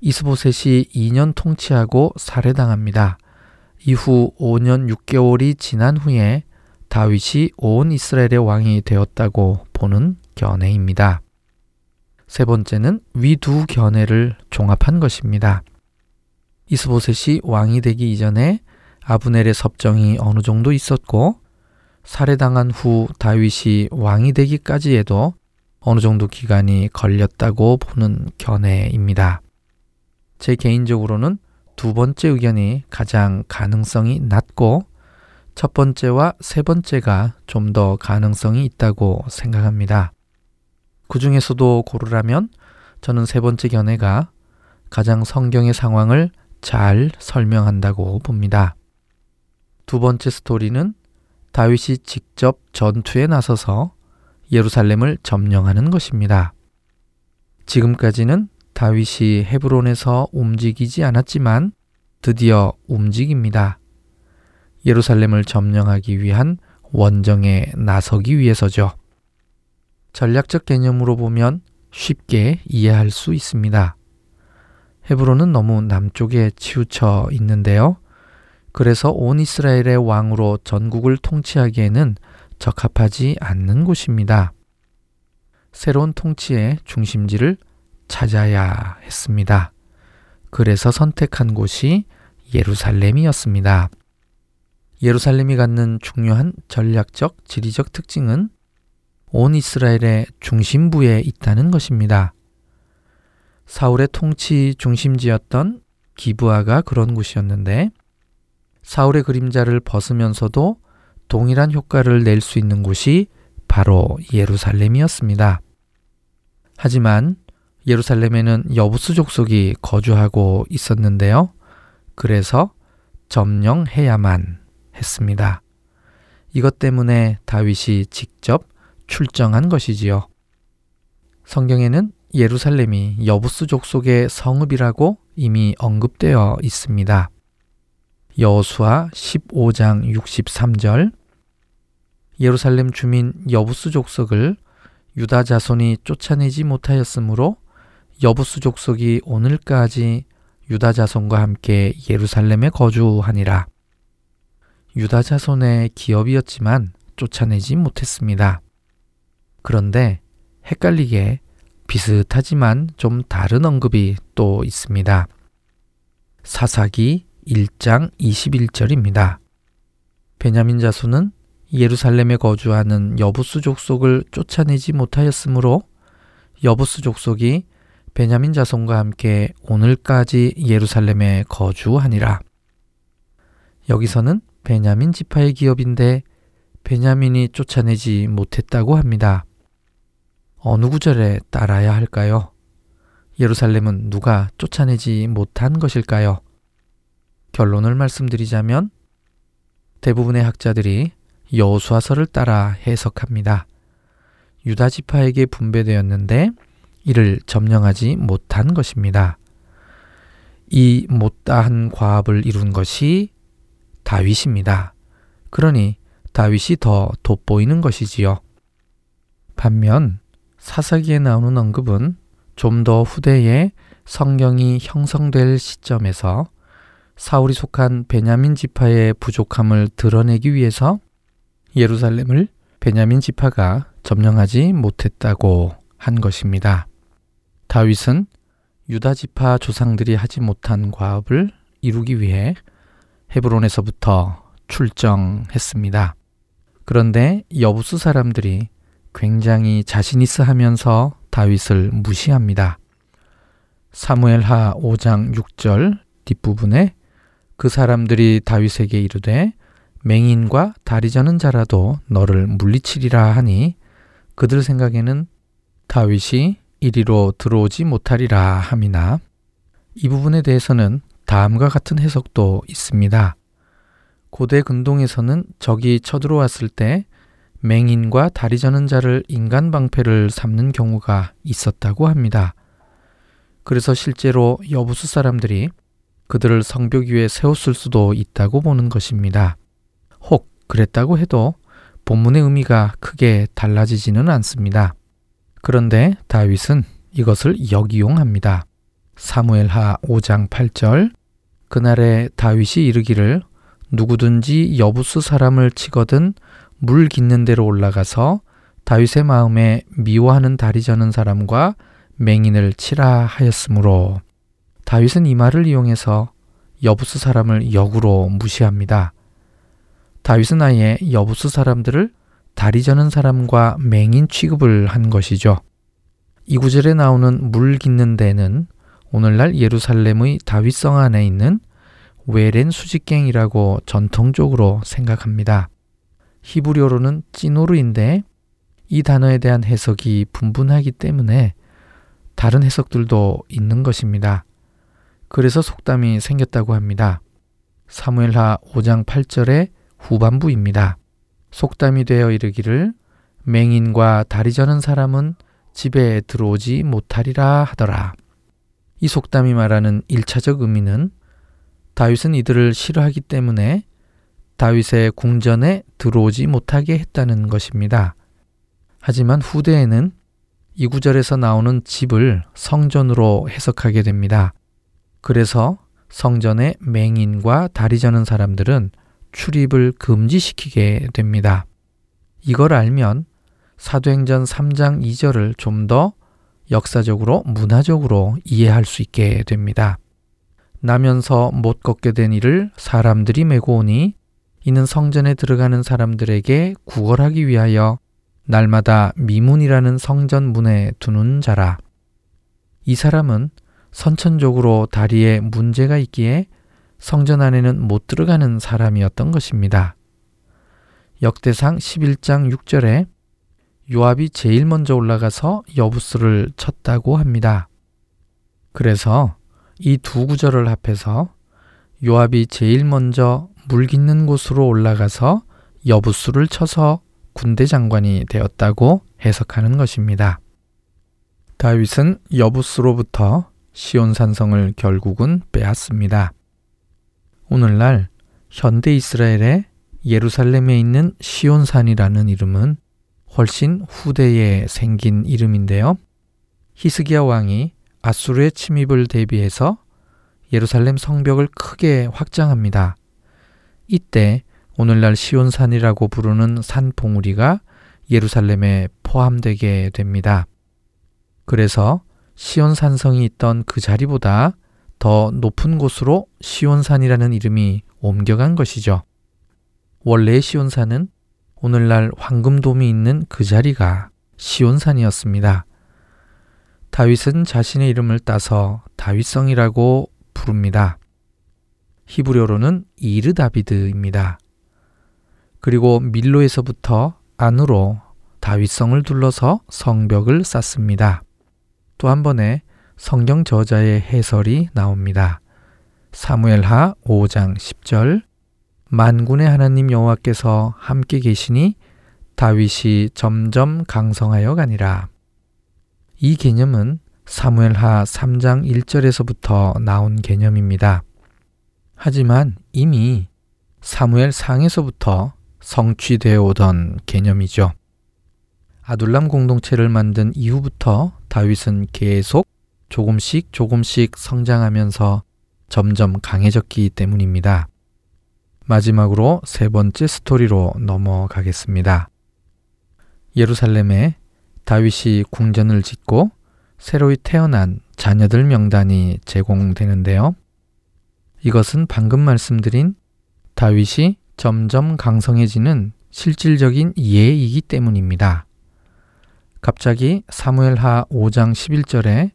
[0.00, 3.16] 이스보셋이 2년 통치하고 살해당합니다.
[3.86, 6.42] 이후 5년 6개월이 지난 후에
[6.88, 11.20] 다윗이 온 이스라엘의 왕이 되었다고 보는 견해입니다.
[12.26, 15.62] 세 번째는 위 두 견해를 종합한 것입니다.
[16.66, 18.60] 이스보셋이 왕이 되기 이전에
[19.04, 21.40] 아브넬의 섭정이 어느 정도 있었고
[22.04, 25.34] 살해당한 후 다윗이 왕이 되기까지에도
[25.80, 29.42] 어느 정도 기간이 걸렸다고 보는 견해입니다.
[30.38, 31.38] 제 개인적으로는
[31.76, 34.84] 두 번째 의견이 가장 가능성이 낮고
[35.54, 40.12] 첫 번째와 세 번째가 좀 더 가능성이 있다고 생각합니다.
[41.08, 42.48] 그 중에서도 고르라면
[43.00, 44.30] 저는 세 번째 견해가
[44.90, 46.30] 가장 성경의 상황을
[46.64, 48.74] 잘 설명한다고 봅니다.
[49.84, 50.94] 두 번째 스토리는
[51.52, 53.92] 다윗이 직접 전투에 나서서
[54.50, 56.54] 예루살렘을 점령하는 것입니다.
[57.66, 61.72] 지금까지는 다윗이 헤브론에서 움직이지 않았지만
[62.22, 63.78] 드디어 움직입니다.
[64.86, 66.56] 예루살렘을 점령하기 위한
[66.92, 68.92] 원정에 나서기 위해서죠.
[70.14, 71.60] 전략적 개념으로 보면
[71.92, 73.96] 쉽게 이해할 수 있습니다.
[75.10, 77.96] 헤브론은 너무 남쪽에 치우쳐 있는데요.
[78.72, 82.16] 그래서 온 이스라엘의 왕으로 전국을 통치하기에는
[82.58, 84.52] 적합하지 않는 곳입니다.
[85.72, 87.56] 새로운 통치의 중심지를
[88.08, 89.72] 찾아야 했습니다.
[90.50, 92.04] 그래서 선택한 곳이
[92.54, 93.90] 예루살렘이었습니다.
[95.02, 98.48] 예루살렘이 갖는 중요한 전략적 지리적 특징은
[99.26, 102.32] 온 이스라엘의 중심부에 있다는 것입니다.
[103.66, 105.80] 사울의 통치 중심지였던
[106.16, 107.90] 기브아가 그런 곳이었는데
[108.82, 110.76] 사울의 그림자를 벗으면서도
[111.28, 113.26] 동일한 효과를 낼 수 있는 곳이
[113.66, 115.60] 바로 예루살렘이었습니다.
[116.76, 117.36] 하지만
[117.86, 121.52] 예루살렘에는 여부수 족속이 거주하고 있었는데요.
[122.14, 122.72] 그래서
[123.28, 124.60] 점령해야만
[124.94, 125.62] 했습니다.
[126.52, 128.68] 이것 때문에 다윗이 직접
[129.06, 130.28] 출정한 것이지요.
[131.44, 137.30] 성경에는 예루살렘이 여부수 족속의 성읍이라고 이미 언급되어 있습니다.
[138.40, 141.12] 여수와 15장 63절
[142.40, 144.56] 예루살렘 주민 여부수 족속을
[145.16, 147.56] 유다 자손이 쫓아내지 못하였으므로
[148.24, 150.24] 여부수 족속이 오늘까지
[150.70, 153.66] 유다 자손과 함께 예루살렘에 거주하니라.
[154.96, 158.60] 유다 자손의 기업이었지만 쫓아내지 못했습니다.
[159.62, 160.20] 그런데
[160.66, 161.43] 헷갈리게
[161.86, 165.26] 비슷하지만 좀 다른 언급이 또 있습니다.
[166.42, 169.38] 사사기 1장 21절입니다.
[170.38, 171.32] 베냐민 자손은
[171.72, 175.82] 예루살렘에 거주하는 여부수 족속을 쫓아내지 못하였으므로
[176.62, 177.64] 여부수 족속이
[178.14, 182.40] 베냐민 자손과 함께 오늘까지 예루살렘에 거주하니라.
[183.88, 186.22] 여기서는 베냐민 지파의 기업인데
[186.84, 189.44] 베냐민이 쫓아내지 못했다고 합니다.
[190.66, 192.50] 어느 구절에 따라야 할까요?
[193.38, 196.40] 예루살렘은 누가 쫓아내지 못한 것일까요?
[197.52, 198.88] 결론을 말씀드리자면
[200.00, 201.12] 대부분의 학자들이
[201.52, 203.66] 여호수아서를 따라 해석합니다.
[204.64, 206.52] 유다 지파에게 분배되었는데
[207.04, 209.36] 이를 점령하지 못한 것입니다.
[210.70, 213.28] 이 못다한 과업을 이룬 것이
[214.02, 214.94] 다윗입니다.
[215.50, 215.98] 그러니
[216.32, 218.40] 다윗이 더 돋보이는 것이지요.
[219.56, 220.23] 반면
[220.64, 222.16] 사사기에 나오는 언급은
[222.56, 223.72] 좀 더 후대에
[224.06, 226.48] 성경이 형성될 시점에서
[227.16, 231.00] 사울이 속한 베냐민 지파의 부족함을 드러내기 위해서
[231.76, 232.48] 예루살렘을
[232.80, 236.86] 베냐민 지파가 점령하지 못했다고 한 것입니다.
[237.66, 238.26] 다윗은
[238.88, 241.50] 유다 지파 조상들이 하지 못한 과업을
[241.82, 242.54] 이루기 위해
[243.36, 246.14] 헤브론에서부터 출정했습니다.
[246.86, 248.68] 그런데 여부수 사람들이
[249.14, 252.78] 굉장히 자신 있어 하면서 다윗을 무시합니다.
[253.92, 256.94] 사무엘하 5장 6절 뒷부분에
[257.56, 259.54] 그 사람들이 다윗에게 이르되
[260.02, 263.76] 맹인과 다리 저는 자라도 너를 물리치리라 하니
[264.34, 265.26] 그들 생각에는
[265.86, 269.20] 다윗이 이리로 들어오지 못하리라 함이나
[269.94, 273.36] 이 부분에 대해서는 다음과 같은 해석도 있습니다.
[274.30, 277.06] 고대 근동에서는 적이 쳐들어왔을 때
[277.64, 282.54] 맹인과 다리 저는 자를 인간 방패를 삼는 경우가 있었다고 합니다.
[283.62, 285.70] 그래서 실제로 여부수 사람들이
[286.26, 289.56] 그들을 성벽 위에 세웠을 수도 있다고 보는 것입니다.
[290.20, 291.54] 혹 그랬다고 해도
[292.04, 294.94] 본문의 의미가 크게 달라지지는 않습니다.
[295.62, 298.66] 그런데 다윗은 이것을 역이용합니다.
[299.16, 301.12] 사무엘하 5장 8절
[301.70, 303.42] 그날에 다윗이 이르기를
[303.90, 306.34] 누구든지 여부수 사람을 치거든
[306.84, 308.40] 물 깃는 데로 올라가서
[308.84, 311.74] 다윗의 마음에 미워하는 다리 저는 사람과
[312.16, 314.20] 맹인을 치라 하였으므로
[314.84, 316.30] 다윗은 이 말을 이용해서
[316.82, 319.12] 여부스 사람을 역으로 무시합니다.
[320.22, 322.12] 다윗은 아예 여부스 사람들을
[322.54, 325.60] 다리 저는 사람과 맹인 취급을 한 것이죠.
[326.46, 328.66] 이 구절에 나오는 물 깃는 데는
[329.10, 331.60] 오늘날 예루살렘의 다윗성 안에 있는
[332.26, 335.68] 외렌 수직갱이라고 전통적으로 생각합니다.
[336.44, 338.22] 히브리어로는 찌노르인데
[338.88, 341.54] 이 단어에 대한 해석이 분분하기 때문에
[342.34, 344.44] 다른 해석들도 있는 것입니다.
[345.28, 347.20] 그래서 속담이 생겼다고 합니다.
[347.88, 350.98] 사무엘하 5장 8절의 후반부입니다.
[351.50, 352.92] 속담이 되어 이르기를
[353.44, 355.34] 맹인과 다리 저는 사람은
[355.72, 358.12] 집에 들어오지 못하리라 하더라.
[359.00, 361.10] 이 속담이 말하는 1차적 의미는
[361.94, 363.84] 다윗은 이들을 싫어하기 때문에
[364.56, 368.14] 다윗의 궁전에 들어오지 못하게 했다는 것입니다.
[369.00, 370.12] 하지만 후대에는
[370.74, 374.52] 이 구절에서 나오는 집을 성전으로 해석하게 됩니다.
[375.20, 375.78] 그래서
[376.08, 378.90] 성전에 맹인과 다리 저는 사람들은
[379.32, 381.66] 출입을 금지시키게 됩니다.
[382.42, 383.26] 이걸 알면
[383.76, 386.12] 사도행전 3장 2절을 좀 더
[386.70, 389.98] 역사적으로 문화적으로 이해할 수 있게 됩니다.
[390.80, 394.14] 나면서 못 걷게 된 이를 사람들이 메고 오니
[394.66, 397.98] 이는 성전에 들어가는 사람들에게 구걸하기 위하여
[398.46, 401.78] 날마다 미문이라는 성전 문에 두는 자라.
[402.86, 403.50] 이 사람은
[403.92, 406.46] 선천적으로 다리에 문제가 있기에
[406.98, 409.96] 성전 안에는 못 들어가는 사람이었던 것입니다.
[411.22, 413.06] 역대상 11장 6절에
[413.92, 417.68] 요압이 제일 먼저 올라가서 여부스를 쳤다고 합니다.
[418.72, 419.36] 그래서
[419.78, 421.34] 이 두 구절을 합해서
[422.02, 425.42] 요압이 제일 먼저 물 깃는 곳으로 올라가서
[425.86, 427.00] 여부수를 쳐서
[427.32, 430.38] 군대 장관이 되었다고 해석하는 것입니다.
[431.56, 436.32] 다윗은 여부스로부터 시온산성을 결국은 빼앗습니다.
[437.50, 438.08] 오늘날
[438.50, 439.64] 현대 이스라엘의
[440.06, 442.76] 예루살렘에 있는 시온산이라는 이름은
[443.36, 445.96] 훨씬 후대에 생긴 이름인데요.
[446.74, 449.78] 히스기야 왕이 아수르의 침입을 대비해서
[450.52, 452.96] 예루살렘 성벽을 크게 확장합니다.
[453.86, 454.42] 이때
[454.76, 457.60] 오늘날 시온산이라고 부르는 산 봉우리가
[458.10, 460.46] 예루살렘에 포함되게 됩니다.
[461.44, 462.02] 그래서
[462.34, 464.56] 시온산성이 있던 그 자리보다
[464.98, 469.02] 더 높은 곳으로 시온산이라는 이름이 옮겨간 것이죠.
[470.00, 471.08] 원래 시온산은
[471.56, 475.66] 오늘날 황금돔이 있는 그 자리가 시온산이었습니다.
[476.90, 480.98] 다윗은 자신의 이름을 따서 다윗성이라고 부릅니다.
[482.14, 484.38] 히브리어로는 이르 다비드입니다.
[485.60, 488.00] 그리고 밀로에서부터 안으로
[488.40, 491.22] 다윗성을 둘러서 성벽을 쌓습니다.
[491.98, 492.62] 또 한 번에
[492.96, 495.40] 성경 저자의 해설이 나옵니다.
[496.12, 498.22] 사무엘하 5장 10절
[498.90, 501.74] 만군의 하나님 여호와께서 함께 계시니
[502.36, 505.08] 다윗이 점점 강성하여 가니라.
[506.20, 511.02] 이 개념은 사무엘하 3장 1절에서부터 나온 개념입니다.
[511.94, 513.28] 하지만 이미
[513.80, 517.72] 사무엘 상에서부터 성취되어 오던 개념이죠.
[518.82, 522.46] 아둘람 공동체를 만든 이후부터 다윗은 계속
[522.88, 525.22] 조금씩 조금씩 성장하면서
[525.68, 527.68] 점점 강해졌기 때문입니다.
[528.66, 532.08] 마지막으로 세 번째 스토리로 넘어가겠습니다.
[533.36, 534.16] 예루살렘에
[534.64, 536.30] 다윗이 궁전을 짓고
[536.78, 540.34] 새로이 태어난 자녀들 명단이 제공되는데요.
[541.44, 542.94] 이것은 방금 말씀드린
[543.54, 548.46] 다윗이 점점 강성해지는 실질적인 예이기 때문입니다.
[549.60, 552.30] 갑자기 사무엘하 5장 11절에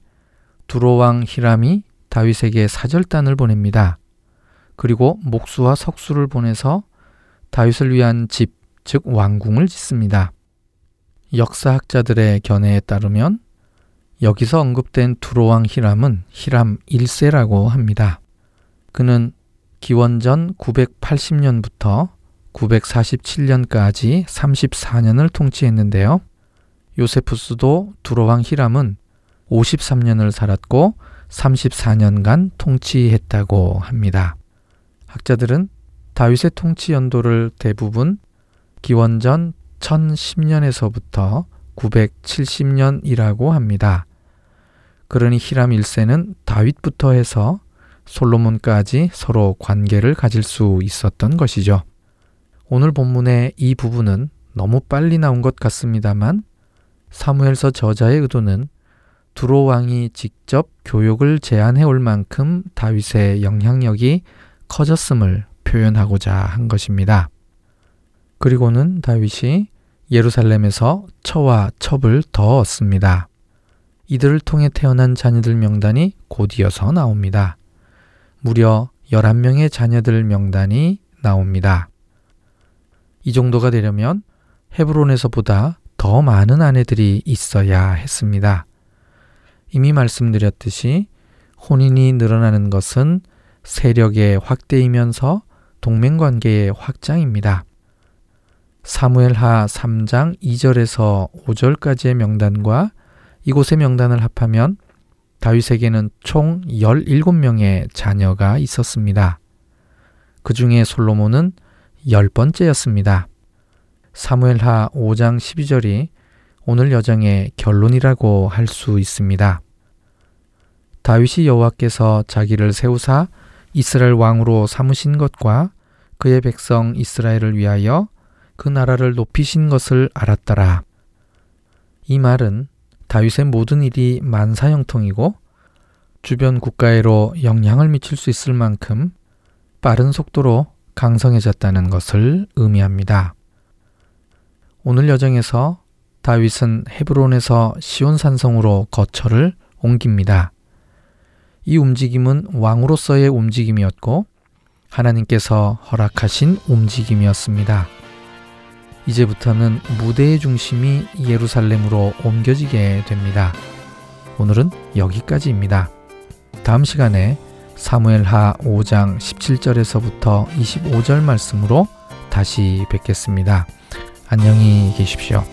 [0.67, 3.97] 두로왕 히람이 다윗에게 사절단을 보냅니다.
[4.75, 6.83] 그리고 목수와 석수를 보내서
[7.49, 8.53] 다윗을 위한 집,
[8.83, 10.31] 즉 왕궁을 짓습니다.
[11.33, 13.39] 역사학자들의 견해에 따르면
[14.21, 18.19] 여기서 언급된 두로왕 히람은 히람 1세라고 합니다.
[18.91, 19.31] 그는
[19.79, 22.09] 기원전 980년부터
[22.53, 26.21] 947년까지 34년을 통치했는데요.
[26.97, 28.97] 요세푸스도 두로왕 히람은
[29.49, 30.95] 53년을 살았고
[31.29, 34.35] 34년간 통치했다고 합니다.
[35.07, 35.69] 학자들은
[36.13, 38.19] 다윗의 통치 연도를 대부분
[38.81, 44.05] 기원전 1010년에서부터 970년이라고 합니다.
[45.07, 47.59] 그러니 히람 1세는 다윗부터 해서
[48.09, 51.83] 솔로몬까지 서로 관계를 가질 수 있었던 것이죠.
[52.67, 56.43] 오늘 본문의 이 부분은 너무 빨리 나온 것 같습니다만
[57.11, 58.67] 사무엘서 저자의 의도는
[59.35, 64.23] 두로 왕이 직접 교육을 제안해 올 만큼 다윗의 영향력이
[64.67, 67.29] 커졌음을 표현하고자 한 것입니다.
[68.39, 69.67] 그리고는 다윗이
[70.11, 73.27] 예루살렘에서 처와 첩을 더 얻습니다.
[74.07, 77.58] 이들을 통해 태어난 자녀들 명단이 곧이어서 나옵니다.
[78.41, 81.89] 무려 11명의 자녀들 명단이 나옵니다.
[83.23, 84.23] 이 정도가 되려면
[84.77, 88.65] 헤브론에서보다 더 많은 아내들이 있어야 했습니다.
[89.71, 91.07] 이미 말씀드렸듯이
[91.69, 93.21] 혼인이 늘어나는 것은
[93.63, 95.43] 세력의 확대이면서
[95.81, 97.65] 동맹 관계의 확장입니다.
[98.83, 102.91] 사무엘하 3장 2절에서 5절까지의 명단과
[103.43, 104.77] 이곳의 명단을 합하면
[105.39, 109.39] 다윗에게는 총 17명의 자녀가 있었습니다.
[110.43, 111.53] 그 중에 솔로몬은
[112.07, 113.25] 10번째였습니다.
[114.13, 116.09] 사무엘하 5장 12절이
[116.65, 119.61] 오늘 여정의 결론이라고 할 수 있습니다.
[121.01, 123.27] 다윗이 여호와께서 자기를 세우사
[123.73, 125.71] 이스라엘 왕으로 삼으신 것과
[126.17, 128.09] 그의 백성 이스라엘을 위하여
[128.57, 130.83] 그 나라를 높이신 것을 알았더라.
[132.07, 132.67] 이 말은
[133.09, 135.35] 다윗의 모든 일이 만사형통이고
[136.21, 139.11] 주변 국가에로 영향을 미칠 수 있을 만큼
[139.81, 143.33] 빠른 속도로 강성해졌다는 것을 의미합니다.
[144.83, 145.81] 오늘 여정에서
[146.21, 150.51] 다윗은 헤브론에서 시온산성으로 거처를 옮깁니다.
[151.65, 154.25] 이 움직임은 왕으로서의 움직임이었고
[154.91, 157.87] 하나님께서 허락하신 움직임이었습니다.
[159.09, 163.53] 이제부터는 무대의 중심이 예루살렘으로 옮겨지게 됩니다.
[164.37, 165.89] 오늘은 여기까지입니다.
[166.63, 167.37] 다음 시간에
[167.75, 171.87] 사무엘하 5장 17절에서부터 25절 말씀으로
[172.29, 173.65] 다시 뵙겠습니다.
[174.29, 175.43] 안녕히 계십시오.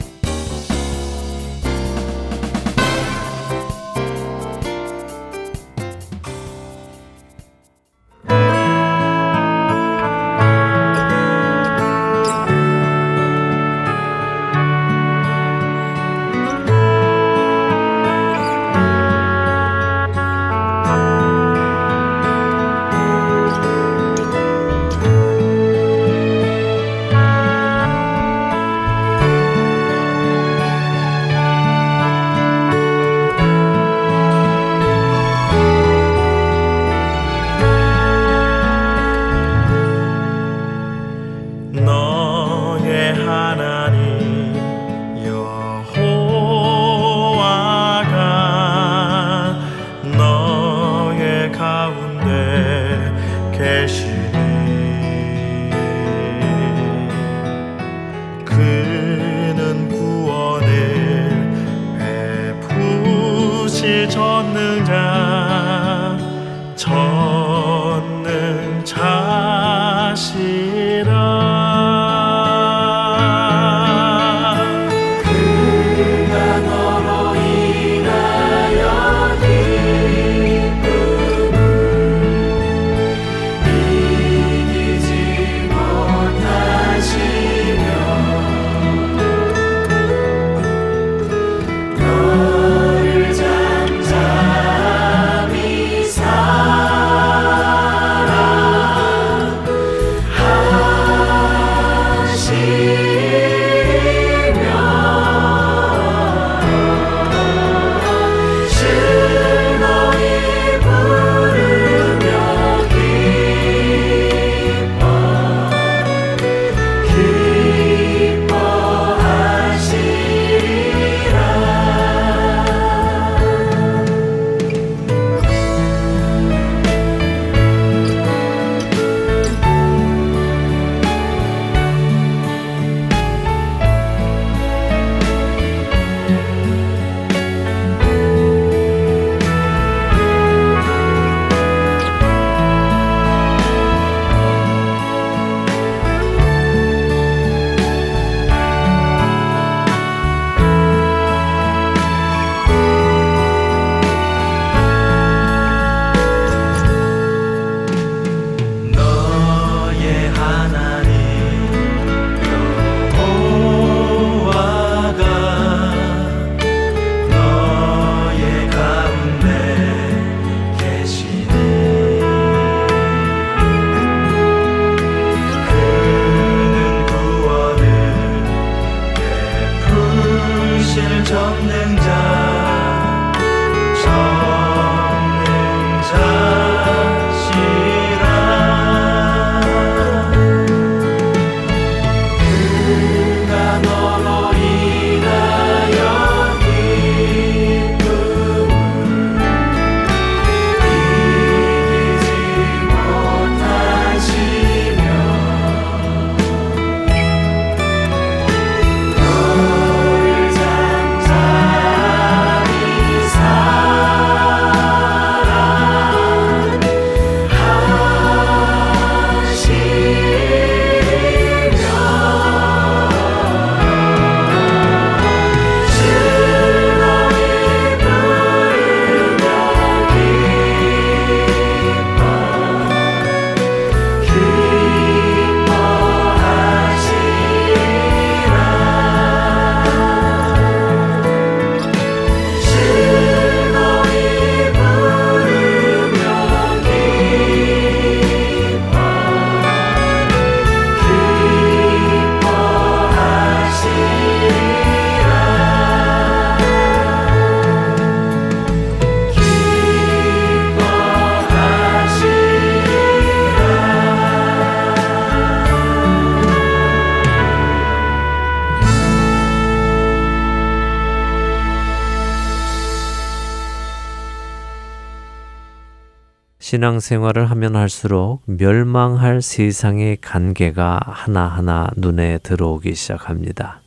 [276.77, 283.81] 신앙생활을 하면 할수록 멸망할 세상의 관계가 하나하나 눈에 들어오기 시작합니다.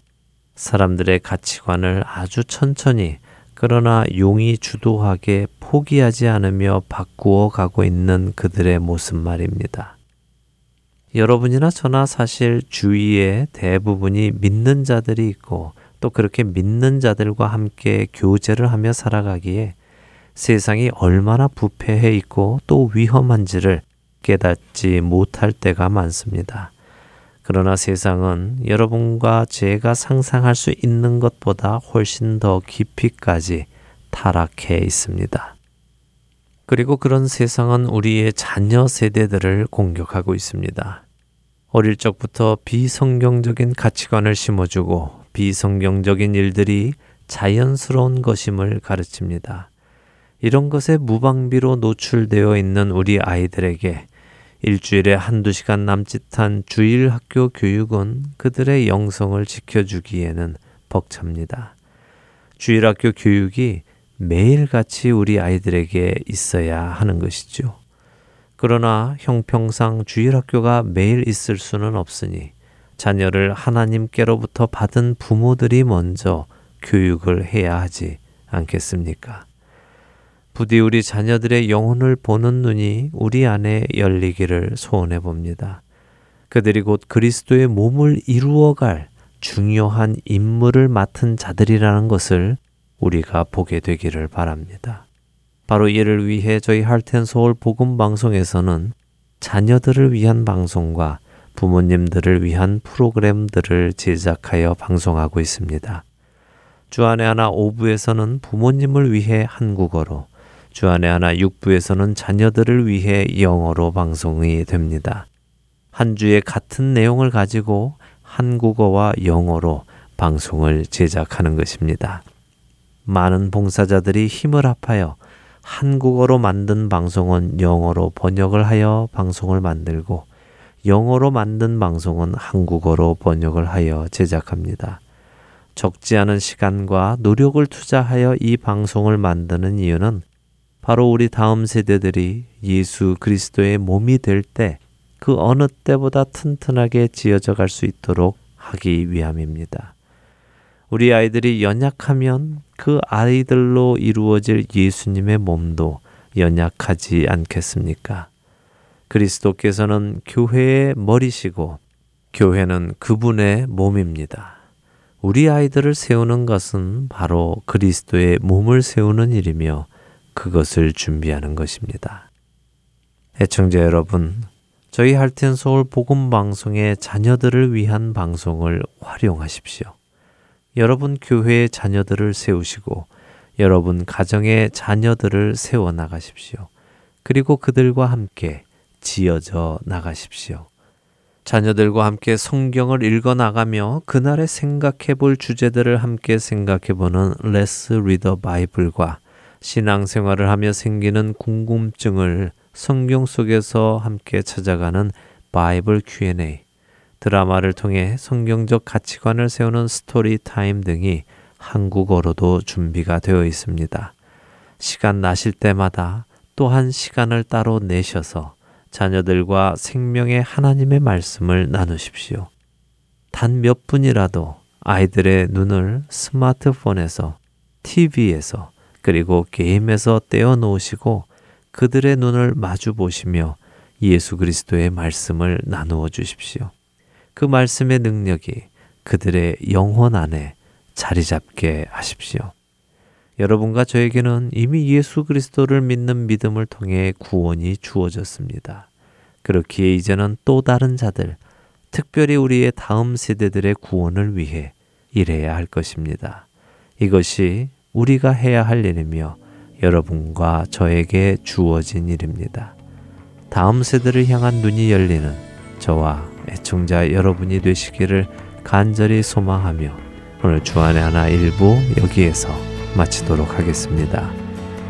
[0.55, 3.19] 사람들의 가치관을 아주 천천히
[3.53, 9.97] 그러나 용이 주도하게 포기하지 않으며 바꾸어 가고 있는 그들의 모습 말입니다.
[11.13, 18.93] 여러분이나 저나 사실 주위에 대부분이 믿는 자들이 있고 또 그렇게 믿는 자들과 함께 교제를 하며
[18.93, 19.75] 살아가기에
[20.39, 23.81] 세상이 얼마나 부패해 있고 또 위험한지를
[24.23, 26.71] 깨닫지 못할 때가 많습니다.
[27.41, 33.65] 그러나 세상은 여러분과 제가 상상할 수 있는 것보다 훨씬 더 깊이까지
[34.11, 35.55] 타락해 있습니다.
[36.65, 41.03] 그리고 그런 세상은 우리의 자녀 세대들을 공격하고 있습니다.
[41.67, 46.93] 어릴 적부터 비성경적인 가치관을 심어주고 비성경적인 일들이
[47.27, 49.68] 자연스러운 것임을 가르칩니다.
[50.41, 54.07] 이런 것에 무방비로 노출되어 있는 우리 아이들에게
[54.61, 60.55] 일주일에 한두 시간 남짓한 주일 학교 교육은 그들의 영성을 지켜주기에는
[60.89, 61.75] 벅찹니다.
[62.57, 63.83] 주일 학교 교육이
[64.17, 67.77] 매일같이 우리 아이들에게 있어야 하는 것이죠.
[68.57, 72.51] 그러나 형평상 주일 학교가 매일 있을 수는 없으니
[72.97, 76.45] 자녀를 하나님께로부터 받은 부모들이 먼저
[76.81, 78.17] 교육을 해야 하지
[78.47, 79.48] 않겠습니까?
[80.59, 85.83] 부디 우리 자녀들의 영혼을 보는 눈이 우리 안에 열리기를 소원해 봅니다.
[86.49, 89.07] 그들이 곧 그리스도의 몸을 이루어갈
[89.39, 92.57] 중요한 임무를 맡은 자들이라는 것을
[92.99, 95.05] 우리가 보게 되기를 바랍니다.
[95.65, 98.91] 바로 이를 위해 저희 할텐 서울 복음 방송에서는
[99.39, 101.19] 자녀들을 위한 방송과
[101.55, 106.03] 부모님들을 위한 프로그램들을 제작하여 방송하고 있습니다.
[106.89, 110.27] 주안의 하나 5부에서는 부모님을 위해 한국어로,
[110.71, 115.25] 주안의 하나 6부에서는 자녀들을 위해 영어로 방송이 됩니다.
[115.91, 119.83] 한 주에 같은 내용을 가지고 한국어와 영어로
[120.17, 122.21] 방송을 제작하는 것입니다.
[123.03, 125.15] 많은 봉사자들이 힘을 합하여
[125.63, 130.25] 한국어로 만든 방송은 영어로 번역을 하여 방송을 만들고
[130.85, 135.01] 영어로 만든 방송은 한국어로 번역을 하여 제작합니다.
[135.75, 140.21] 적지 않은 시간과 노력을 투자하여 이 방송을 만드는 이유는
[140.81, 144.79] 바로 우리 다음 세대들이 예수 그리스도의 몸이 될 때
[145.19, 149.93] 그 어느 때보다 튼튼하게 지어져 갈 수 있도록 하기 위함입니다.
[150.89, 155.99] 우리 아이들이 연약하면 그 아이들로 이루어질 예수님의 몸도
[156.37, 158.27] 연약하지 않겠습니까?
[159.07, 161.77] 그리스도께서는 교회의 머리시고
[162.33, 164.55] 교회는 그분의 몸입니다.
[165.21, 169.85] 우리 아이들을 세우는 것은 바로 그리스도의 몸을 세우는 일이며
[170.39, 172.31] 그것을 준비하는 것입니다.
[173.41, 174.41] 애청자 여러분,
[174.89, 179.93] 저희 할텐 서울 복음 방송의 자녀들을 위한 방송을 활용하십시오.
[180.77, 183.05] 여러분 교회의 자녀들을 세우시고
[183.59, 186.69] 여러분 가정의 자녀들을 세워 나가십시오.
[187.21, 188.63] 그리고 그들과 함께
[189.01, 190.67] 지어져 나가십시오.
[191.43, 198.37] 자녀들과 함께 성경을 읽어 나가며 그날에 생각해 볼 주제들을 함께 생각해 보는 Let's Read the
[198.37, 199.19] Bible과
[199.61, 205.11] 신앙생활을 하며 생기는 궁금증을 성경 속에서 함께 찾아가는
[205.51, 206.61] Bible Q&A,
[207.19, 211.23] 드라마를 통해 성경적 가치관을 세우는 Story Time 등이
[211.57, 214.13] 한국어로도 준비가 되어 있습니다.
[214.79, 218.55] 시간 나실 때마다 또한 시간을 따로 내셔서
[218.91, 222.47] 자녀들과 생명의 하나님의 말씀을 나누십시오.
[223.31, 227.37] 단 몇 분이라도 아이들의 눈을 스마트폰에서,
[227.83, 231.23] TV에서, 그리고 게임에서 떼어 놓으시고
[231.71, 233.55] 그들의 눈을 마주 보시며
[234.01, 236.71] 예수 그리스도의 말씀을 나누어 주십시오.
[237.33, 238.63] 그 말씀의 능력이
[239.03, 240.55] 그들의 영혼 안에
[240.93, 242.51] 자리 잡게 하십시오.
[243.39, 248.89] 여러분과 저에게는 이미 예수 그리스도를 믿는 믿음을 통해 구원이 주어졌습니다.
[249.43, 251.37] 그렇기에 이제는 또 다른 자들,
[251.91, 254.73] 특별히 우리의 다음 세대들의 구원을 위해
[255.13, 256.47] 일해야 할 것입니다.
[256.99, 259.37] 이것이 우리가 해야 할 일이며
[259.81, 262.75] 여러분과 저에게 주어진 일입니다.
[263.49, 265.33] 다음 세대를 향한 눈이 열리는
[265.79, 268.27] 저와 애청자 여러분이 되시기를
[268.63, 269.91] 간절히 소망하며
[270.43, 272.49] 오늘 주안의 하나 일부 여기에서
[272.95, 274.29] 마치도록 하겠습니다.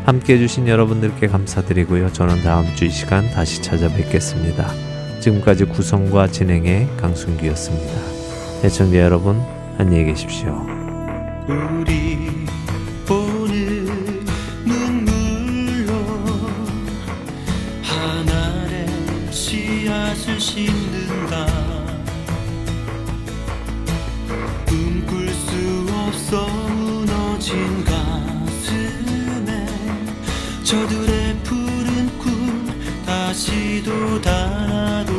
[0.06, 2.12] 함께 해주신 여러분들께 감사드리고요.
[2.12, 4.68] 저는 다음 주 이 시간 다시 찾아뵙겠습니다.
[5.20, 7.94] 지금까지 구성과 진행의 강순기였습니다.
[8.64, 9.40] 애청자 여러분,
[9.78, 10.66] 안녕히 계십시오.
[11.48, 12.39] 우리
[20.40, 21.46] 신는다.
[24.66, 29.66] 꿈꿀 수 없어 무너진 가슴에
[30.64, 32.66] 저들의 푸른 꿈
[33.06, 35.19] 다시 도 달아도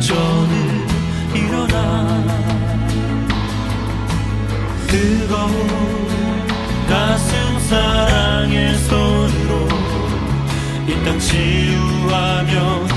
[0.00, 0.86] 전에
[1.34, 2.24] 일어나.
[4.88, 5.66] 뜨거운
[6.88, 9.68] 가슴 사랑의 손으로
[10.88, 12.89] 이 땅 치유하며